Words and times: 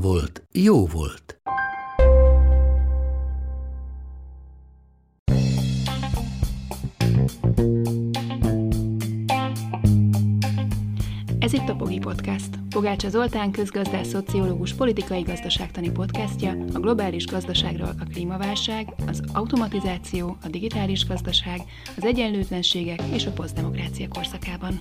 volt, 0.00 0.42
jó 0.52 0.86
volt. 0.86 1.40
Ez 11.38 11.52
itt 11.52 11.68
a 11.68 11.74
Pogi 11.76 11.98
Podcast. 11.98 12.48
Pogácsa 12.70 13.08
Zoltán 13.08 13.50
közgazdás, 13.50 14.06
szociológus, 14.06 14.72
politikai 14.72 15.22
gazdaságtani 15.22 15.90
podcastja 15.90 16.50
a 16.72 16.78
globális 16.78 17.26
gazdaságról 17.26 17.94
a 18.00 18.04
klímaválság, 18.12 18.94
az 19.06 19.22
automatizáció, 19.32 20.36
a 20.42 20.48
digitális 20.48 21.06
gazdaság, 21.06 21.60
az 21.96 22.04
egyenlőtlenségek 22.04 23.02
és 23.12 23.26
a 23.26 23.30
posztdemokrácia 23.30 24.08
korszakában. 24.08 24.80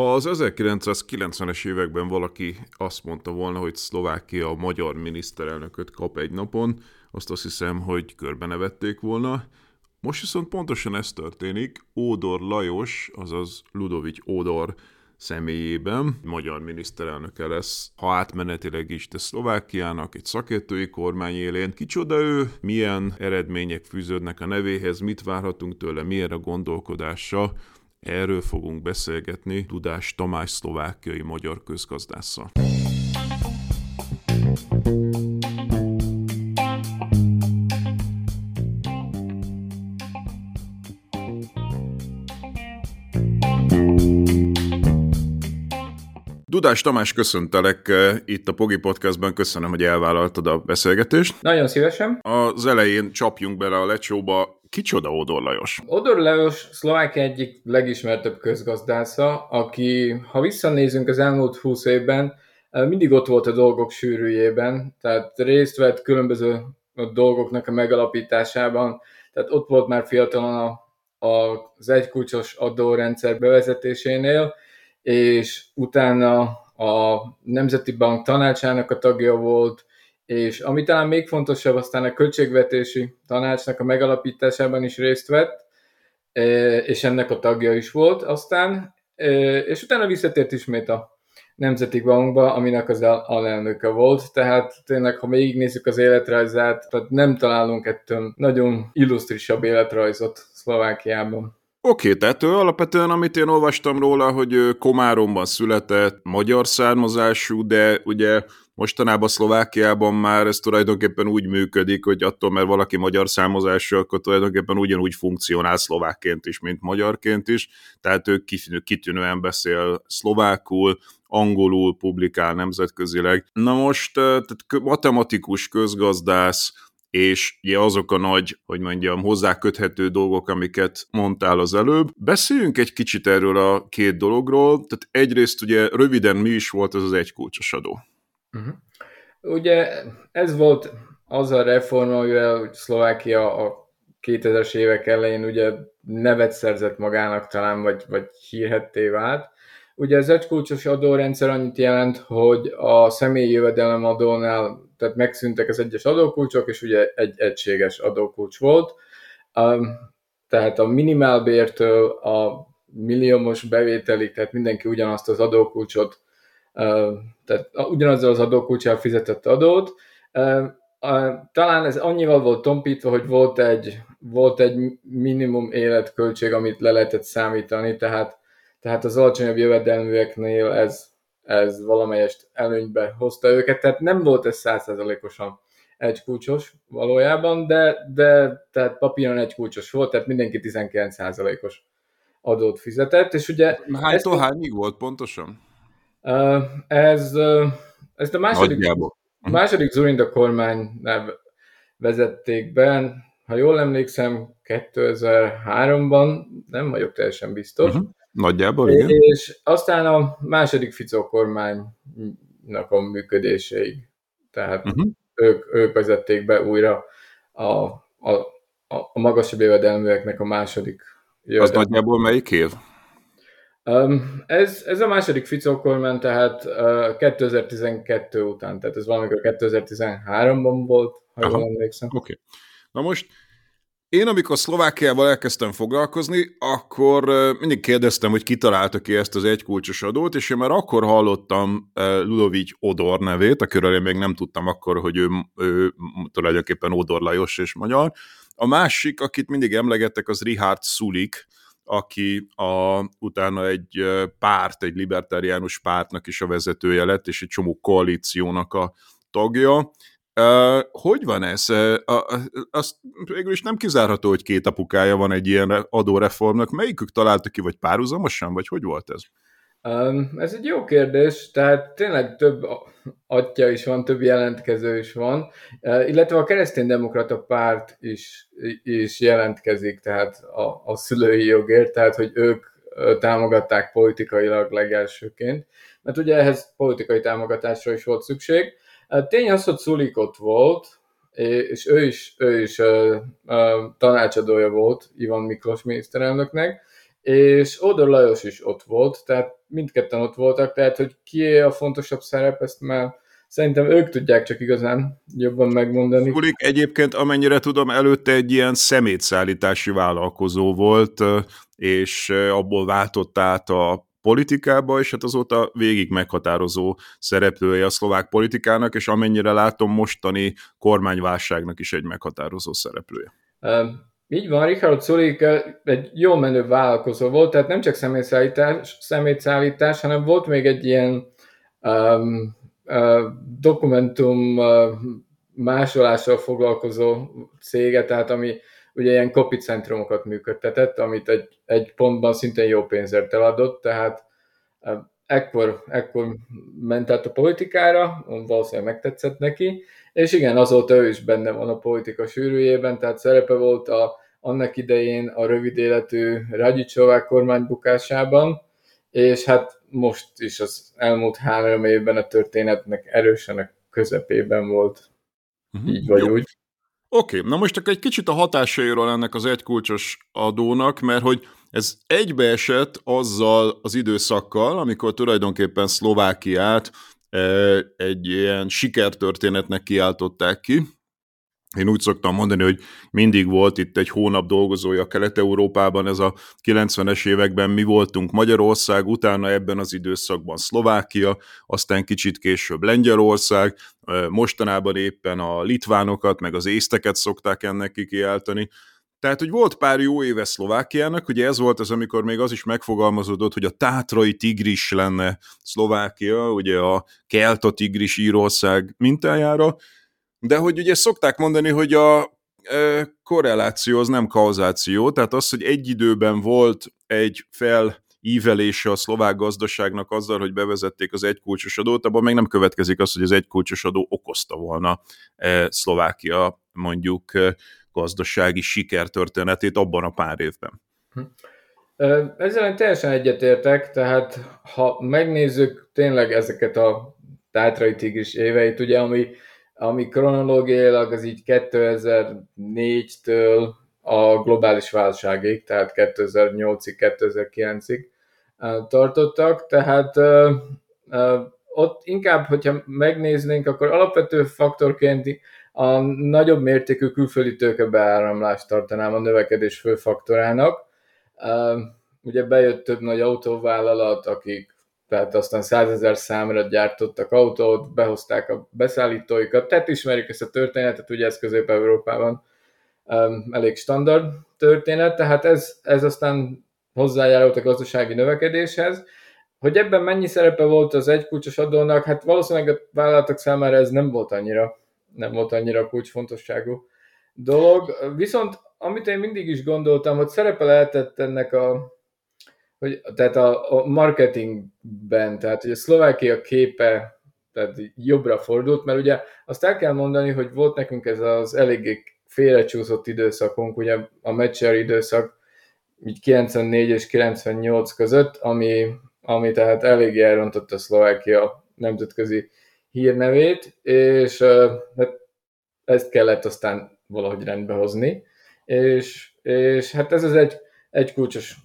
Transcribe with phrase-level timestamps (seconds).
[0.00, 6.30] Ha az 1990-es években valaki azt mondta volna, hogy Szlovákia a magyar miniszterelnököt kap egy
[6.30, 9.44] napon, azt azt hiszem, hogy körbenevették volna.
[10.00, 11.84] Most viszont pontosan ez történik.
[11.94, 14.74] Ódor Lajos, azaz Ludovic Ódor
[15.16, 21.72] személyében magyar miniszterelnöke lesz, ha átmenetileg is, de Szlovákiának egy szakértői kormány élén.
[21.72, 27.52] Kicsoda ő, milyen eredmények fűződnek a nevéhez, mit várhatunk tőle, milyen a gondolkodása,
[28.06, 32.50] Erről fogunk beszélgetni Tudás Tamás szlovákiai magyar közgazdásszal.
[46.46, 51.42] Dudás Tamás, köszöntelek eh, itt a Pogi Podcastban, köszönöm, hogy elvállaltad a beszélgetést.
[51.42, 52.18] Nagyon szívesen.
[52.22, 54.59] Az elején csapjunk bele a lecsóba.
[54.70, 55.82] Kicsoda Odor Lajos?
[55.86, 62.34] Odor Lajos Szlovákia egyik legismertebb közgazdásza, aki, ha visszanézünk az elmúlt 20 évben,
[62.70, 66.62] eh, mindig ott volt a dolgok sűrűjében, tehát részt vett különböző
[67.12, 69.00] dolgoknak a megalapításában,
[69.32, 70.88] tehát ott volt már fiatalon a,
[71.26, 74.54] a, az egykulcsos adórendszer bevezetésénél,
[75.02, 76.40] és utána
[76.76, 79.84] a Nemzeti Bank tanácsának a tagja volt,
[80.30, 85.66] és ami talán még fontosabb, aztán a költségvetési tanácsnak a megalapításában is részt vett,
[86.32, 91.18] e, és ennek a tagja is volt aztán, e, és utána visszatért ismét a
[91.54, 97.86] Nemzeti Bankba, aminek az alelnöke volt, tehát tényleg, ha végignézzük az életrajzát, tehát nem találunk
[97.86, 101.58] ettől nagyon illusztrisabb életrajzot Szlovákiában.
[101.82, 108.00] Oké, okay, tehát ő alapvetően, amit én olvastam róla, hogy Komáromban született, magyar származású, de
[108.04, 108.42] ugye
[108.80, 114.78] mostanában Szlovákiában már ez tulajdonképpen úgy működik, hogy attól, mert valaki magyar származású, akkor tulajdonképpen
[114.78, 117.68] ugyanúgy funkcionál szlovákként is, mint magyarként is,
[118.00, 118.44] tehát ő
[118.84, 123.44] kitűnően beszél szlovákul, angolul publikál nemzetközileg.
[123.52, 126.72] Na most, tehát matematikus, közgazdász,
[127.10, 132.10] és ugye azok a nagy, hogy mondjam, hozzáköthető dolgok, amiket mondtál az előbb.
[132.16, 134.86] Beszéljünk egy kicsit erről a két dologról.
[134.86, 138.00] Tehát egyrészt ugye röviden mi is volt ez az egykulcsos adó?
[138.52, 138.74] Uh-huh.
[139.40, 140.02] Ugye
[140.32, 140.92] ez volt
[141.26, 143.90] az a reform, amivel Szlovákia a
[144.26, 149.48] 2000-es évek elején ugye nevet szerzett magának talán, vagy, vagy hírhetté vált.
[149.94, 156.68] Ugye az egykulcsos adórendszer annyit jelent, hogy a személyi jövedelemadónál tehát megszűntek az egyes adókulcsok,
[156.68, 158.94] és ugye egy egységes adókulcs volt.
[159.54, 159.86] Um,
[160.48, 166.20] tehát a minimálbértől a milliómos bevételig, tehát mindenki ugyanazt az adókulcsot,
[167.44, 169.94] tehát ugyanazzal az adókulcsal fizetett adót.
[171.52, 177.22] Talán ez annyival volt tompítva, hogy volt egy, volt egy minimum életköltség, amit le lehetett
[177.22, 178.38] számítani, tehát,
[178.80, 181.10] tehát az alacsonyabb jövedelműeknél ez
[181.50, 185.60] ez valamelyest előnybe hozta őket, tehát nem volt ez százszerzalékosan
[185.96, 191.82] egy kulcsos valójában, de, de tehát papíron egy kulcsos volt, tehát mindenki 19%-os
[192.40, 193.78] adót fizetett, és ugye...
[193.92, 195.60] Hánytól ezt, hányig volt pontosan?
[196.88, 197.34] Ez,
[198.14, 199.16] ez a második, Nagyjából.
[199.40, 200.90] második Zurinda kormány
[201.96, 203.14] vezették be,
[203.46, 208.08] ha jól emlékszem, 2003-ban, nem vagyok teljesen biztos, uh-huh.
[208.30, 209.08] Nagyjából, igen.
[209.08, 214.08] És aztán a második Ficó kormánynak a működéséig.
[214.50, 215.06] Tehát uh-huh.
[215.34, 217.04] ők, ők vezették be újra
[217.52, 218.34] a, a,
[218.88, 221.02] a magasabb jövedelműeknek a második
[221.42, 221.78] jövedelmű.
[221.78, 222.72] Az nagyjából melyik év?
[224.46, 231.14] Ez, ez a második Ficó kormány, tehát uh, 2012 után, tehát ez valamikor 2013-ban volt,
[231.34, 232.08] ha jól emlékszem.
[232.12, 232.16] Oké.
[232.16, 232.38] Okay.
[232.92, 233.26] Na most
[234.10, 237.24] Én, amikor Szlovákiával elkezdtem foglalkozni, akkor
[237.58, 241.90] mindig kérdeztem, hogy kitalálta ki ezt az egykulcsos adót, és én már akkor hallottam
[242.24, 245.94] Ludovic Odor nevét, akiről én még nem tudtam akkor, hogy ő, ő
[246.32, 248.12] tulajdonképpen Odor Lajos és magyar.
[248.54, 251.46] A másik, akit mindig emlegettek, az Richard Sulik,
[251.90, 254.04] aki a, utána egy
[254.38, 258.92] párt, egy libertáriánus pártnak is a vezetője lett, és egy csomó koalíciónak a
[259.30, 259.90] tagja.
[260.40, 261.68] Uh, hogy van ez?
[261.68, 261.94] Uh,
[262.70, 266.70] azt végül is nem kizárható, hogy két apukája van egy ilyen adóreformnak.
[266.70, 269.22] Melyikük találta ki, vagy párhuzamosan, vagy hogy volt ez?
[269.88, 272.66] Um, ez egy jó kérdés, tehát tényleg több
[273.26, 275.50] atya is van, több jelentkező is van,
[275.80, 278.48] uh, illetve a kereszténydemokrata párt is,
[278.82, 282.66] is jelentkezik, tehát a, a szülői jogért, tehát hogy ők
[283.18, 285.66] támogatták politikailag legelsőként,
[286.02, 288.72] mert ugye ehhez politikai támogatásra is volt szükség.
[289.28, 290.86] Tény az, hogy Szulik ott volt,
[291.68, 293.16] és ő is, ő is uh,
[293.46, 293.56] uh,
[293.98, 296.82] tanácsadója volt Ivan Miklós miniszterelnöknek,
[297.22, 302.20] és Odor Lajos is ott volt, tehát mindketten ott voltak, tehát hogy ki a fontosabb
[302.20, 303.14] szerep, ezt már
[303.48, 306.30] szerintem ők tudják csak igazán jobban megmondani.
[306.30, 311.22] Szulik egyébként, amennyire tudom, előtte egy ilyen szemétszállítási vállalkozó volt,
[311.76, 318.94] és abból váltott át a politikába, és hát azóta végig meghatározó szereplője a szlovák politikának,
[318.94, 323.32] és amennyire látom, mostani kormányválságnak is egy meghatározó szereplője.
[323.60, 325.44] Um, így van, Richard Sulik
[325.84, 331.32] egy jó menő vállalkozó volt, tehát nem csak szemétszállítás, szemétszállítás hanem volt még egy ilyen
[331.80, 333.22] um, uh,
[333.60, 334.90] dokumentum uh,
[335.54, 337.28] másolással foglalkozó
[337.60, 338.56] cége, tehát ami
[338.94, 344.24] ugye ilyen centrumokat működtetett, amit egy, egy pontban szintén jó pénzért eladott, tehát
[345.26, 346.36] ekkor, ekkor
[346.80, 351.78] ment át a politikára, valószínűleg megtetszett neki, és igen, azóta ő is benne van a
[351.78, 358.60] politika sűrűjében, tehát szerepe volt a, annak idején a rövid életű Radicsovák kormány bukásában,
[359.10, 365.10] és hát most is az elmúlt három évben a történetnek erősen a közepében volt.
[365.72, 365.90] Uh-huh.
[365.90, 366.32] Így vagy Jó.
[366.32, 366.44] úgy.
[367.08, 371.46] Oké, okay, na most akkor egy kicsit a hatásairól ennek az egykulcsos adónak, mert hogy
[371.70, 376.90] ez egybeesett azzal az időszakkal, amikor tulajdonképpen Szlovákiát
[377.96, 380.82] egy ilyen sikertörténetnek kiáltották ki,
[381.76, 382.78] én úgy szoktam mondani, hogy
[383.10, 386.34] mindig volt itt egy hónap dolgozója Kelet-Európában, ez a
[386.66, 393.76] 90-es években mi voltunk Magyarország, utána ebben az időszakban Szlovákia, aztán kicsit később Lengyelország,
[394.28, 398.68] mostanában éppen a litvánokat, meg az észteket szokták ennek kikiáltani.
[399.20, 402.64] Tehát, hogy volt pár jó éve Szlovákiának, ugye ez volt az, amikor még az is
[402.64, 409.76] megfogalmazódott, hogy a tátrai tigris lenne Szlovákia, ugye a kelta tigris Írország mintájára,
[410.38, 412.38] de hogy ugye szokták mondani, hogy a
[413.22, 419.36] korreláció az nem kauzáció, tehát az, hogy egy időben volt egy fel ívelése a szlovák
[419.36, 423.84] gazdaságnak azzal, hogy bevezették az egykulcsos adót, abban még nem következik az, hogy az egykulcsos
[423.84, 425.00] adó okozta volna
[425.68, 427.32] Szlovákia mondjuk
[427.92, 430.80] gazdasági sikertörténetét abban a pár évben.
[431.12, 431.20] Hm.
[432.38, 434.40] Ezzel én teljesen egyetértek, tehát
[434.74, 437.16] ha megnézzük tényleg ezeket a
[437.50, 439.28] tátrai tigris éveit, ugye, ami
[439.80, 443.68] ami kronológiailag az így 2004-től
[444.00, 448.04] a globális válságig, tehát 2008-ig, 2009-ig
[448.88, 450.16] tartottak, tehát
[451.66, 455.40] ott inkább, hogyha megnéznénk, akkor alapvető faktorként
[455.72, 460.84] a nagyobb mértékű külföldi tőkebeáramlást tartanám a növekedés fő faktorának.
[462.22, 464.74] Ugye bejött több nagy autóvállalat, akik
[465.10, 471.26] tehát aztán százezer számra gyártottak autót, behozták a beszállítóikat, tehát ismerjük ezt a történetet, ugye
[471.26, 472.42] ez Közép-Európában
[473.04, 479.04] um, elég standard történet, tehát ez, ez aztán hozzájárult a gazdasági növekedéshez.
[479.58, 484.10] Hogy ebben mennyi szerepe volt az egykulcsos adónak, hát valószínűleg a vállalatok számára ez nem
[484.10, 484.78] volt annyira,
[485.14, 486.86] nem volt annyira kulcsfontosságú
[487.32, 487.94] dolog.
[488.16, 491.98] Viszont amit én mindig is gondoltam, hogy szerepe lehetett ennek a
[492.78, 497.20] hogy tehát a, a marketingben, tehát hogy a Szlovákia képe
[497.52, 502.02] tehát jobbra fordult, mert ugye azt el kell mondani, hogy volt nekünk ez az eléggé
[502.26, 505.38] félrecsúszott időszakunk, ugye a Meccser időszak
[506.04, 508.86] így 94 és 98 között, ami,
[509.22, 512.50] ami tehát eléggé elrontott a Szlovákia nemzetközi
[512.90, 514.42] hírnevét, és
[514.96, 515.18] hát
[515.84, 518.22] ezt kellett aztán valahogy rendbe hozni,
[518.64, 520.56] és, és hát ez az egy,
[520.90, 521.56] egy kulcsos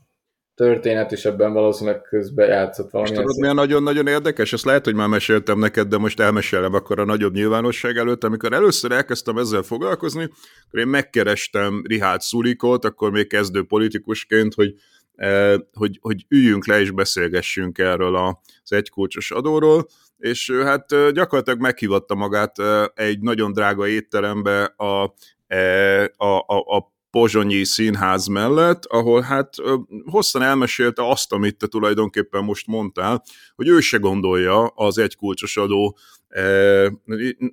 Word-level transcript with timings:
történet 0.56 1.12
is 1.12 1.26
ebben 1.26 1.54
valószínűleg 1.54 2.02
közbe 2.02 2.46
játszott 2.46 2.92
valami. 2.92 3.10
És 3.10 3.18
tudod, 3.18 3.40
milyen 3.40 3.56
nagyon-nagyon 3.56 4.08
érdekes? 4.08 4.54
Ezt 4.54 4.66
lehet, 4.66 4.86
hogy 4.86 4.96
már 4.96 5.08
meséltem 5.08 5.60
neked, 5.60 5.88
de 5.88 5.98
most 5.98 6.20
elmesélem 6.20 6.74
akkor 6.74 7.00
a 7.00 7.06
nagyobb 7.06 7.34
nyilvánosság 7.34 7.98
előtt. 7.98 8.24
Amikor 8.24 8.54
először 8.54 8.92
elkezdtem 8.92 9.38
ezzel 9.38 9.62
foglalkozni, 9.62 10.24
akkor 10.68 10.80
én 10.80 10.88
megkerestem 10.88 11.82
Rihát 11.88 12.22
Szulikot, 12.22 12.86
akkor 12.86 13.12
még 13.12 13.28
kezdő 13.28 13.64
politikusként, 13.64 14.54
hogy 14.54 14.74
hogy, 15.74 15.98
hogy 16.02 16.26
üljünk 16.30 16.68
le 16.68 16.80
és 16.80 16.92
beszélgessünk 16.92 17.78
erről 17.78 18.16
az 18.16 18.72
egykulcsos 18.72 19.32
adóról, 19.32 19.88
és 20.18 20.52
hát 20.52 21.12
gyakorlatilag 21.14 21.60
meghívatta 21.60 22.16
magát 22.16 22.56
egy 22.94 23.20
nagyon 23.20 23.54
drága 23.54 23.88
étterembe 23.88 24.64
a, 24.64 25.14
a, 26.18 26.38
a, 26.48 26.78
a 26.78 26.94
Pozsonyi 27.16 27.64
Színház 27.64 28.28
mellett, 28.28 28.86
ahol 28.86 29.22
hát 29.22 29.56
hosszan 30.06 30.42
elmesélte 30.42 31.10
azt, 31.10 31.32
amit 31.32 31.58
te 31.58 31.68
tulajdonképpen 31.68 32.44
most 32.44 32.68
mondtál, 32.68 33.24
hogy 33.56 33.68
ő 33.68 33.80
se 33.80 33.98
gondolja 33.98 34.66
az 34.66 34.98
egykulcsos 34.98 35.58
adó 35.58 35.98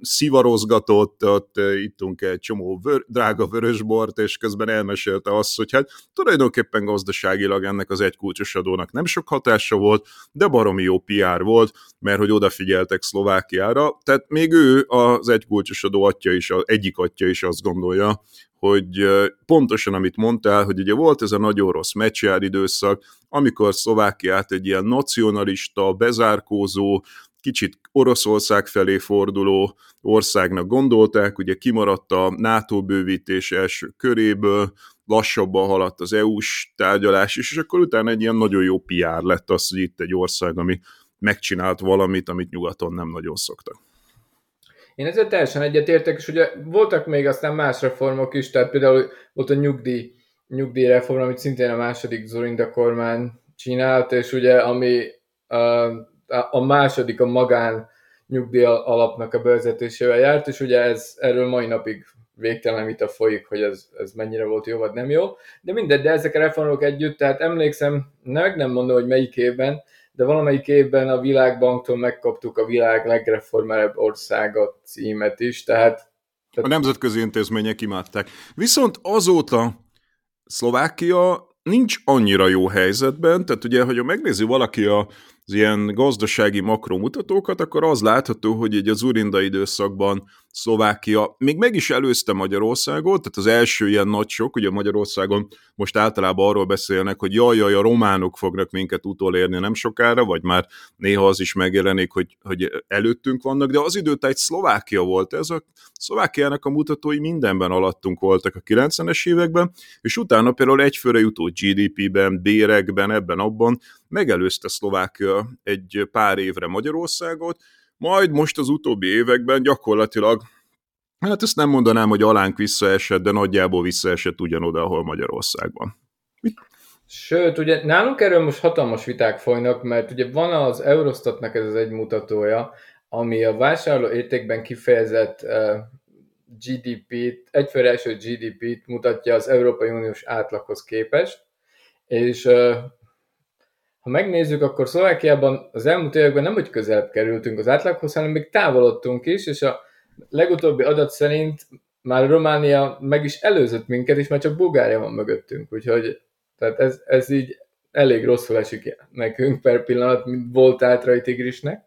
szivarozgatott, 0.00 1.24
ott 1.24 1.54
ittunk 1.82 2.20
egy 2.20 2.38
csomó 2.38 2.80
vör, 2.82 3.04
drága 3.08 3.46
vörösbort, 3.46 4.18
és 4.18 4.36
közben 4.36 4.68
elmesélte 4.68 5.36
azt, 5.36 5.56
hogy 5.56 5.72
hát 5.72 5.88
tulajdonképpen 6.12 6.84
gazdaságilag 6.84 7.64
ennek 7.64 7.90
az 7.90 8.00
egykulcsos 8.00 8.54
adónak 8.54 8.92
nem 8.92 9.04
sok 9.04 9.28
hatása 9.28 9.76
volt, 9.76 10.06
de 10.32 10.46
baromi 10.46 10.82
jó 10.82 10.98
PR 10.98 11.42
volt, 11.42 11.72
mert 11.98 12.18
hogy 12.18 12.30
odafigyeltek 12.30 13.02
Szlovákiára, 13.02 13.98
tehát 14.02 14.24
még 14.28 14.52
ő 14.52 14.84
az 14.88 15.28
egykulcsos 15.28 15.84
adó 15.84 16.02
atya 16.02 16.32
is, 16.32 16.52
egyik 16.64 16.96
atya 16.96 17.26
is 17.26 17.42
azt 17.42 17.62
gondolja, 17.62 18.22
hogy 18.66 19.06
pontosan 19.46 19.94
amit 19.94 20.16
mondtál, 20.16 20.64
hogy 20.64 20.80
ugye 20.80 20.94
volt 20.94 21.22
ez 21.22 21.32
a 21.32 21.38
nagyon 21.38 21.72
rossz 21.72 21.92
meccsjár 21.92 22.42
időszak, 22.42 23.04
amikor 23.28 23.74
Szlovákiát 23.74 24.52
egy 24.52 24.66
ilyen 24.66 24.84
nacionalista, 24.84 25.92
bezárkózó, 25.92 27.04
kicsit 27.40 27.78
Oroszország 27.92 28.66
felé 28.66 28.98
forduló 28.98 29.78
országnak 30.00 30.66
gondolták, 30.66 31.38
ugye 31.38 31.54
kimaradt 31.54 32.12
a 32.12 32.34
NATO 32.36 32.82
bővítés 32.82 33.52
első 33.52 33.94
köréből, 33.96 34.72
lassabban 35.04 35.68
haladt 35.68 36.00
az 36.00 36.12
EU-s 36.12 36.72
tárgyalás 36.76 37.36
is, 37.36 37.50
és 37.50 37.56
akkor 37.56 37.80
utána 37.80 38.10
egy 38.10 38.20
ilyen 38.20 38.36
nagyon 38.36 38.62
jó 38.62 38.78
PR 38.78 39.22
lett 39.22 39.50
az, 39.50 39.68
hogy 39.68 39.80
itt 39.80 40.00
egy 40.00 40.14
ország, 40.14 40.58
ami 40.58 40.80
megcsinált 41.18 41.80
valamit, 41.80 42.28
amit 42.28 42.50
nyugaton 42.50 42.92
nem 42.92 43.08
nagyon 43.08 43.34
szoktak. 43.34 43.91
Én 45.02 45.08
ezzel 45.08 45.28
teljesen 45.28 45.62
egyetértek, 45.62 46.18
és 46.18 46.28
ugye 46.28 46.50
voltak 46.64 47.06
még 47.06 47.26
aztán 47.26 47.54
más 47.54 47.82
reformok 47.82 48.34
is, 48.34 48.50
tehát 48.50 48.70
például 48.70 49.10
volt 49.32 49.50
a 49.50 49.54
nyugdíj, 49.54 50.12
nyugdíjreform, 50.48 51.20
amit 51.20 51.38
szintén 51.38 51.70
a 51.70 51.76
második 51.76 52.26
Zorinda 52.26 52.70
kormány 52.70 53.30
csinált, 53.56 54.12
és 54.12 54.32
ugye 54.32 54.58
ami 54.58 55.04
a 56.50 56.64
második 56.64 57.20
a 57.20 57.26
magán 57.26 57.88
nyugdíj 58.26 58.64
alapnak 58.64 59.34
a 59.34 59.42
bevezetésével 59.42 60.18
járt, 60.18 60.48
és 60.48 60.60
ugye 60.60 60.80
ez 60.80 61.16
erről 61.18 61.48
mai 61.48 61.66
napig 61.66 62.04
végtelen 62.34 62.86
vita 62.86 63.08
folyik, 63.08 63.46
hogy 63.46 63.62
ez, 63.62 63.88
ez 63.98 64.12
mennyire 64.12 64.44
volt 64.44 64.66
jó, 64.66 64.78
vagy 64.78 64.92
nem 64.92 65.10
jó. 65.10 65.24
De 65.60 65.72
mindegy, 65.72 66.02
de 66.02 66.10
ezek 66.10 66.34
a 66.34 66.38
reformok 66.38 66.82
együtt, 66.82 67.18
tehát 67.18 67.40
emlékszem, 67.40 68.12
meg 68.22 68.56
nem 68.56 68.70
mondom, 68.70 68.96
hogy 68.96 69.06
melyik 69.06 69.36
évben, 69.36 69.82
de 70.12 70.24
valamelyik 70.24 70.66
évben 70.66 71.08
a 71.08 71.20
Világbanktól 71.20 71.96
megkaptuk 71.96 72.58
a 72.58 72.64
világ 72.64 73.06
legreformerebb 73.06 73.96
országa 73.96 74.80
címet 74.84 75.40
is, 75.40 75.64
tehát... 75.64 76.10
A 76.62 76.68
nemzetközi 76.68 77.20
intézmények 77.20 77.80
imádták. 77.80 78.30
Viszont 78.54 78.98
azóta 79.02 79.74
Szlovákia 80.44 81.46
nincs 81.62 81.96
annyira 82.04 82.48
jó 82.48 82.68
helyzetben, 82.68 83.46
tehát 83.46 83.64
ugye, 83.64 83.84
hogyha 83.84 84.04
megnézi 84.04 84.44
valaki 84.44 84.84
a 84.84 85.08
az 85.46 85.54
ilyen 85.54 85.86
gazdasági 85.86 86.60
makromutatókat, 86.60 87.60
akkor 87.60 87.84
az 87.84 88.00
látható, 88.00 88.54
hogy 88.54 88.74
egy 88.76 88.88
az 88.88 89.02
Urinda 89.02 89.40
időszakban 89.40 90.24
Szlovákia 90.52 91.34
még 91.38 91.56
meg 91.56 91.74
is 91.74 91.90
előzte 91.90 92.32
Magyarországot, 92.32 93.22
tehát 93.22 93.36
az 93.36 93.46
első 93.46 93.88
ilyen 93.88 94.08
nagy 94.08 94.28
sok, 94.28 94.56
ugye 94.56 94.70
Magyarországon 94.70 95.48
most 95.74 95.96
általában 95.96 96.48
arról 96.48 96.64
beszélnek, 96.64 97.20
hogy 97.20 97.32
jaj, 97.34 97.56
jaj, 97.56 97.74
a 97.74 97.80
románok 97.80 98.38
fognak 98.38 98.70
minket 98.70 99.06
utolérni 99.06 99.58
nem 99.58 99.74
sokára, 99.74 100.24
vagy 100.24 100.42
már 100.42 100.66
néha 100.96 101.26
az 101.26 101.40
is 101.40 101.52
megjelenik, 101.52 102.12
hogy, 102.12 102.36
hogy 102.42 102.70
előttünk 102.88 103.42
vannak, 103.42 103.70
de 103.70 103.80
az 103.80 103.96
időt 103.96 104.36
Szlovákia 104.36 105.02
volt 105.02 105.32
ez, 105.32 105.50
a 105.50 105.62
Szlovákiának 105.92 106.64
a 106.64 106.70
mutatói 106.70 107.18
mindenben 107.18 107.70
alattunk 107.70 108.20
voltak 108.20 108.54
a 108.54 108.60
90-es 108.60 109.28
években, 109.28 109.72
és 110.00 110.16
utána 110.16 110.52
például 110.52 110.82
egyfőre 110.82 111.18
jutó 111.18 111.44
GDP-ben, 111.44 112.42
bérekben, 112.42 113.10
ebben, 113.10 113.38
abban 113.38 113.78
megelőzte 114.12 114.68
Szlovákia 114.68 115.48
egy 115.62 116.08
pár 116.10 116.38
évre 116.38 116.66
Magyarországot, 116.66 117.56
majd 117.96 118.30
most 118.30 118.58
az 118.58 118.68
utóbbi 118.68 119.06
években 119.06 119.62
gyakorlatilag, 119.62 120.42
hát 121.18 121.42
ezt 121.42 121.56
nem 121.56 121.68
mondanám, 121.68 122.08
hogy 122.08 122.22
alánk 122.22 122.56
visszaesett, 122.56 123.22
de 123.22 123.30
nagyjából 123.30 123.82
visszaesett 123.82 124.40
ugyanoda, 124.40 124.82
ahol 124.82 125.04
Magyarországban. 125.04 125.96
Mit? 126.40 126.58
Sőt, 127.06 127.58
ugye 127.58 127.84
nálunk 127.84 128.20
erről 128.20 128.44
most 128.44 128.60
hatalmas 128.60 129.04
viták 129.04 129.38
folynak, 129.38 129.82
mert 129.82 130.10
ugye 130.10 130.30
van 130.30 130.52
az 130.52 130.80
Eurostatnak 130.80 131.54
ez 131.54 131.66
az 131.66 131.74
egy 131.74 131.90
mutatója, 131.90 132.72
ami 133.08 133.44
a 133.44 133.56
vásárló 133.56 134.08
értékben 134.08 134.62
kifejezett 134.62 135.46
GDP-t, 136.58 137.48
egyfőre 137.50 137.88
első 137.88 138.16
GDP-t 138.16 138.86
mutatja 138.86 139.34
az 139.34 139.48
Európai 139.48 139.90
Uniós 139.90 140.24
átlaghoz 140.24 140.84
képest, 140.84 141.46
és 142.06 142.48
ha 144.02 144.10
megnézzük, 144.10 144.62
akkor 144.62 144.88
Szlovákiában 144.88 145.68
az 145.72 145.86
elmúlt 145.86 146.14
években 146.14 146.42
nem 146.42 146.52
hogy 146.52 146.70
közelebb 146.70 147.10
kerültünk 147.10 147.58
az 147.58 147.68
átlaghoz, 147.68 148.14
hanem 148.14 148.30
még 148.30 148.50
távolodtunk 148.50 149.26
is, 149.26 149.46
és 149.46 149.62
a 149.62 149.80
legutóbbi 150.28 150.82
adat 150.82 151.10
szerint 151.10 151.66
már 152.00 152.28
Románia 152.28 152.98
meg 153.00 153.24
is 153.24 153.40
előzött 153.40 153.86
minket, 153.86 154.16
és 154.16 154.28
már 154.28 154.40
csak 154.40 154.56
Bulgária 154.56 154.98
van 154.98 155.12
mögöttünk, 155.12 155.72
úgyhogy 155.72 156.20
tehát 156.58 156.78
ez, 156.78 157.02
ez 157.06 157.30
így 157.30 157.58
elég 157.90 158.24
rosszul 158.24 158.56
esik 158.56 158.96
nekünk 159.10 159.60
per 159.60 159.84
pillanat, 159.84 160.26
mint 160.26 160.52
volt 160.52 160.82
átrai 160.82 161.20
tigrisnek. 161.20 161.84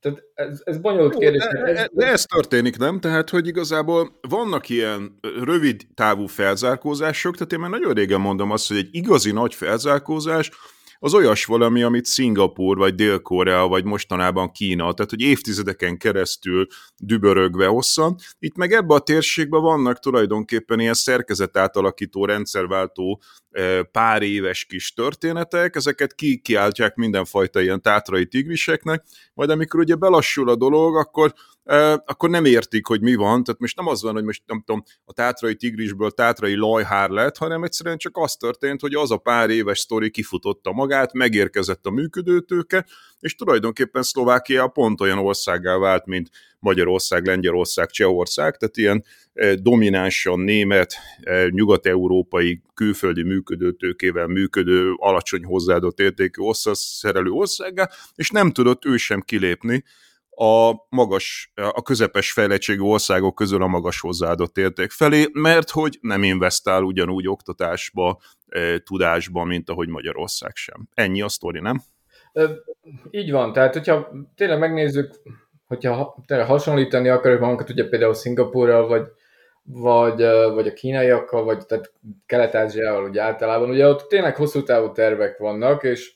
Tehát 0.00 0.22
ez, 0.34 0.60
ez 0.64 0.78
bonyolult 0.78 1.12
Jó, 1.12 1.18
kérdés. 1.18 1.46
De, 1.52 1.60
ez, 1.60 1.86
de 1.92 2.06
ez 2.06 2.24
történik, 2.24 2.76
nem? 2.76 3.00
Tehát, 3.00 3.30
hogy 3.30 3.46
igazából 3.46 4.18
vannak 4.28 4.68
ilyen 4.68 5.18
rövid 5.44 5.86
távú 5.94 6.26
felzárkózások, 6.26 7.34
tehát 7.34 7.52
én 7.52 7.58
már 7.58 7.70
nagyon 7.70 7.92
régen 7.92 8.20
mondom 8.20 8.50
azt, 8.50 8.68
hogy 8.68 8.76
egy 8.76 8.88
igazi 8.90 9.32
nagy 9.32 9.54
felzárkózás, 9.54 10.50
az 10.98 11.14
olyas 11.14 11.44
valami, 11.44 11.82
amit 11.82 12.04
Szingapur, 12.04 12.76
vagy 12.76 12.94
Dél-Korea, 12.94 13.66
vagy 13.68 13.84
mostanában 13.84 14.50
Kína, 14.50 14.92
tehát 14.92 15.10
hogy 15.10 15.20
évtizedeken 15.20 15.98
keresztül 15.98 16.66
dübörögve 16.96 17.66
hosszan. 17.66 18.16
Itt 18.38 18.56
meg 18.56 18.72
ebbe 18.72 18.94
a 18.94 18.98
térségben 18.98 19.60
vannak 19.60 19.98
tulajdonképpen 19.98 20.80
ilyen 20.80 20.94
szerkezet 20.94 21.56
átalakító, 21.56 22.24
rendszerváltó 22.24 23.20
e, 23.50 23.82
pár 23.82 24.22
éves 24.22 24.64
kis 24.64 24.92
történetek, 24.92 25.76
ezeket 25.76 26.14
ki 26.14 26.38
kiáltják 26.38 26.94
mindenfajta 26.94 27.60
ilyen 27.60 27.82
tátrai 27.82 28.26
tigriseknek, 28.26 29.04
majd 29.34 29.50
amikor 29.50 29.80
ugye 29.80 29.94
belassul 29.94 30.48
a 30.48 30.56
dolog, 30.56 30.96
akkor 30.96 31.34
akkor 32.04 32.30
nem 32.30 32.44
értik, 32.44 32.86
hogy 32.86 33.00
mi 33.00 33.14
van, 33.14 33.44
tehát 33.44 33.60
most 33.60 33.76
nem 33.76 33.86
az 33.86 34.02
van, 34.02 34.12
hogy 34.12 34.24
most 34.24 34.42
nem 34.46 34.62
tudom, 34.66 34.82
a 35.04 35.12
tátrai 35.12 35.54
tigrisből 35.54 36.10
tátrai 36.10 36.54
lajhár 36.54 37.10
lett, 37.10 37.36
hanem 37.36 37.64
egyszerűen 37.64 37.96
csak 37.96 38.16
az 38.16 38.36
történt, 38.36 38.80
hogy 38.80 38.94
az 38.94 39.10
a 39.10 39.16
pár 39.16 39.50
éves 39.50 39.78
sztori 39.78 40.10
kifutotta 40.10 40.72
magát, 40.72 41.12
megérkezett 41.12 41.86
a 41.86 41.90
működőtőke, 41.90 42.86
és 43.20 43.34
tulajdonképpen 43.34 44.02
Szlovákia 44.02 44.66
pont 44.66 45.00
olyan 45.00 45.18
országá 45.18 45.76
vált, 45.76 46.06
mint 46.06 46.30
Magyarország, 46.58 47.26
Lengyelország, 47.26 47.90
Csehország, 47.90 48.56
tehát 48.56 48.76
ilyen 48.76 49.04
dominánsan 49.62 50.40
német, 50.40 50.94
nyugat-európai 51.50 52.62
külföldi 52.74 53.22
működőtőkével 53.22 54.26
működő, 54.26 54.92
alacsony 54.96 55.44
hozzáadott 55.44 56.00
értékű 56.00 56.42
szerelő 56.52 57.30
országá, 57.30 57.90
és 58.14 58.30
nem 58.30 58.52
tudott 58.52 58.84
ő 58.84 58.96
sem 58.96 59.20
kilépni 59.20 59.84
a 60.38 60.86
magas, 60.88 61.52
a 61.54 61.82
közepes 61.82 62.32
fejlettségű 62.32 62.80
országok 62.80 63.34
közül 63.34 63.62
a 63.62 63.66
magas 63.66 64.00
hozzáadott 64.00 64.56
érték 64.56 64.90
felé, 64.90 65.28
mert 65.32 65.70
hogy 65.70 65.98
nem 66.00 66.22
investál 66.22 66.82
ugyanúgy 66.82 67.28
oktatásba, 67.28 68.18
e, 68.48 68.78
tudásba, 68.78 69.44
mint 69.44 69.70
ahogy 69.70 69.88
Magyarország 69.88 70.54
sem. 70.54 70.88
Ennyi 70.94 71.22
a 71.22 71.28
sztori, 71.28 71.60
nem? 71.60 71.82
Így 73.10 73.30
van, 73.30 73.52
tehát 73.52 73.72
hogyha 73.72 74.10
tényleg 74.34 74.58
megnézzük, 74.58 75.14
hogyha 75.66 76.16
tényleg 76.26 76.46
hasonlítani 76.46 77.08
akarjuk 77.08 77.40
magunkat, 77.40 77.70
ugye 77.70 77.88
például 77.88 78.14
Szingapúrral, 78.14 78.86
vagy, 78.86 79.06
vagy, 79.62 80.22
vagy 80.54 80.66
a 80.66 80.72
kínaiakkal, 80.72 81.44
vagy 81.44 81.66
tehát 81.66 81.92
Kelet-Ázsiával 82.26 83.08
ugye 83.08 83.22
általában, 83.22 83.70
ugye 83.70 83.88
ott 83.88 84.08
tényleg 84.08 84.36
hosszú 84.36 84.62
távú 84.62 84.92
tervek 84.92 85.38
vannak, 85.38 85.82
és 85.82 86.15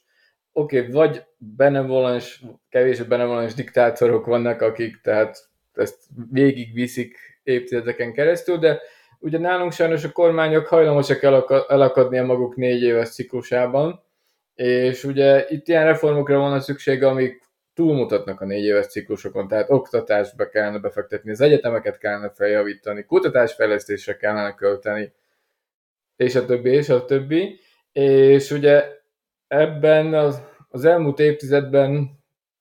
oké, 0.52 0.78
okay, 0.78 0.90
vagy 0.90 1.25
benevolens, 1.38 2.42
kevés 2.69 3.02
benevolens 3.02 3.54
diktátorok 3.54 4.26
vannak, 4.26 4.61
akik 4.61 5.00
tehát 5.00 5.49
ezt 5.75 5.99
végig 6.30 6.73
viszik 6.75 7.16
évtizedeken 7.42 8.12
keresztül, 8.12 8.59
de 8.59 8.80
ugye 9.19 9.38
nálunk 9.38 9.73
sajnos 9.73 10.04
a 10.04 10.12
kormányok 10.12 10.66
hajlamosak 10.66 11.23
elakadni 11.69 12.19
a 12.19 12.25
maguk 12.25 12.57
négy 12.57 12.83
éves 12.83 13.09
ciklusában, 13.09 14.02
és 14.54 15.04
ugye 15.04 15.47
itt 15.49 15.69
ilyen 15.69 15.85
reformokra 15.85 16.38
van 16.38 16.52
a 16.52 16.61
szükség, 16.61 17.02
amik 17.02 17.49
túlmutatnak 17.75 18.40
a 18.40 18.45
négy 18.45 18.64
éves 18.64 18.87
ciklusokon, 18.87 19.49
tehát 19.49 19.71
oktatásba 19.71 20.49
kellene 20.49 20.78
befektetni, 20.78 21.30
az 21.30 21.40
egyetemeket 21.40 21.99
kellene 21.99 22.30
feljavítani, 22.30 23.04
kutatásfejlesztésre 23.04 24.16
kellene 24.16 24.54
költeni, 24.54 25.12
és 26.16 26.35
a 26.35 26.45
többi, 26.45 26.71
és 26.71 26.88
a 26.88 27.04
többi. 27.04 27.61
És 27.92 28.50
ugye 28.50 29.00
ebben 29.50 30.14
az, 30.14 30.42
az 30.69 30.85
elmúlt 30.85 31.19
évtizedben 31.19 32.19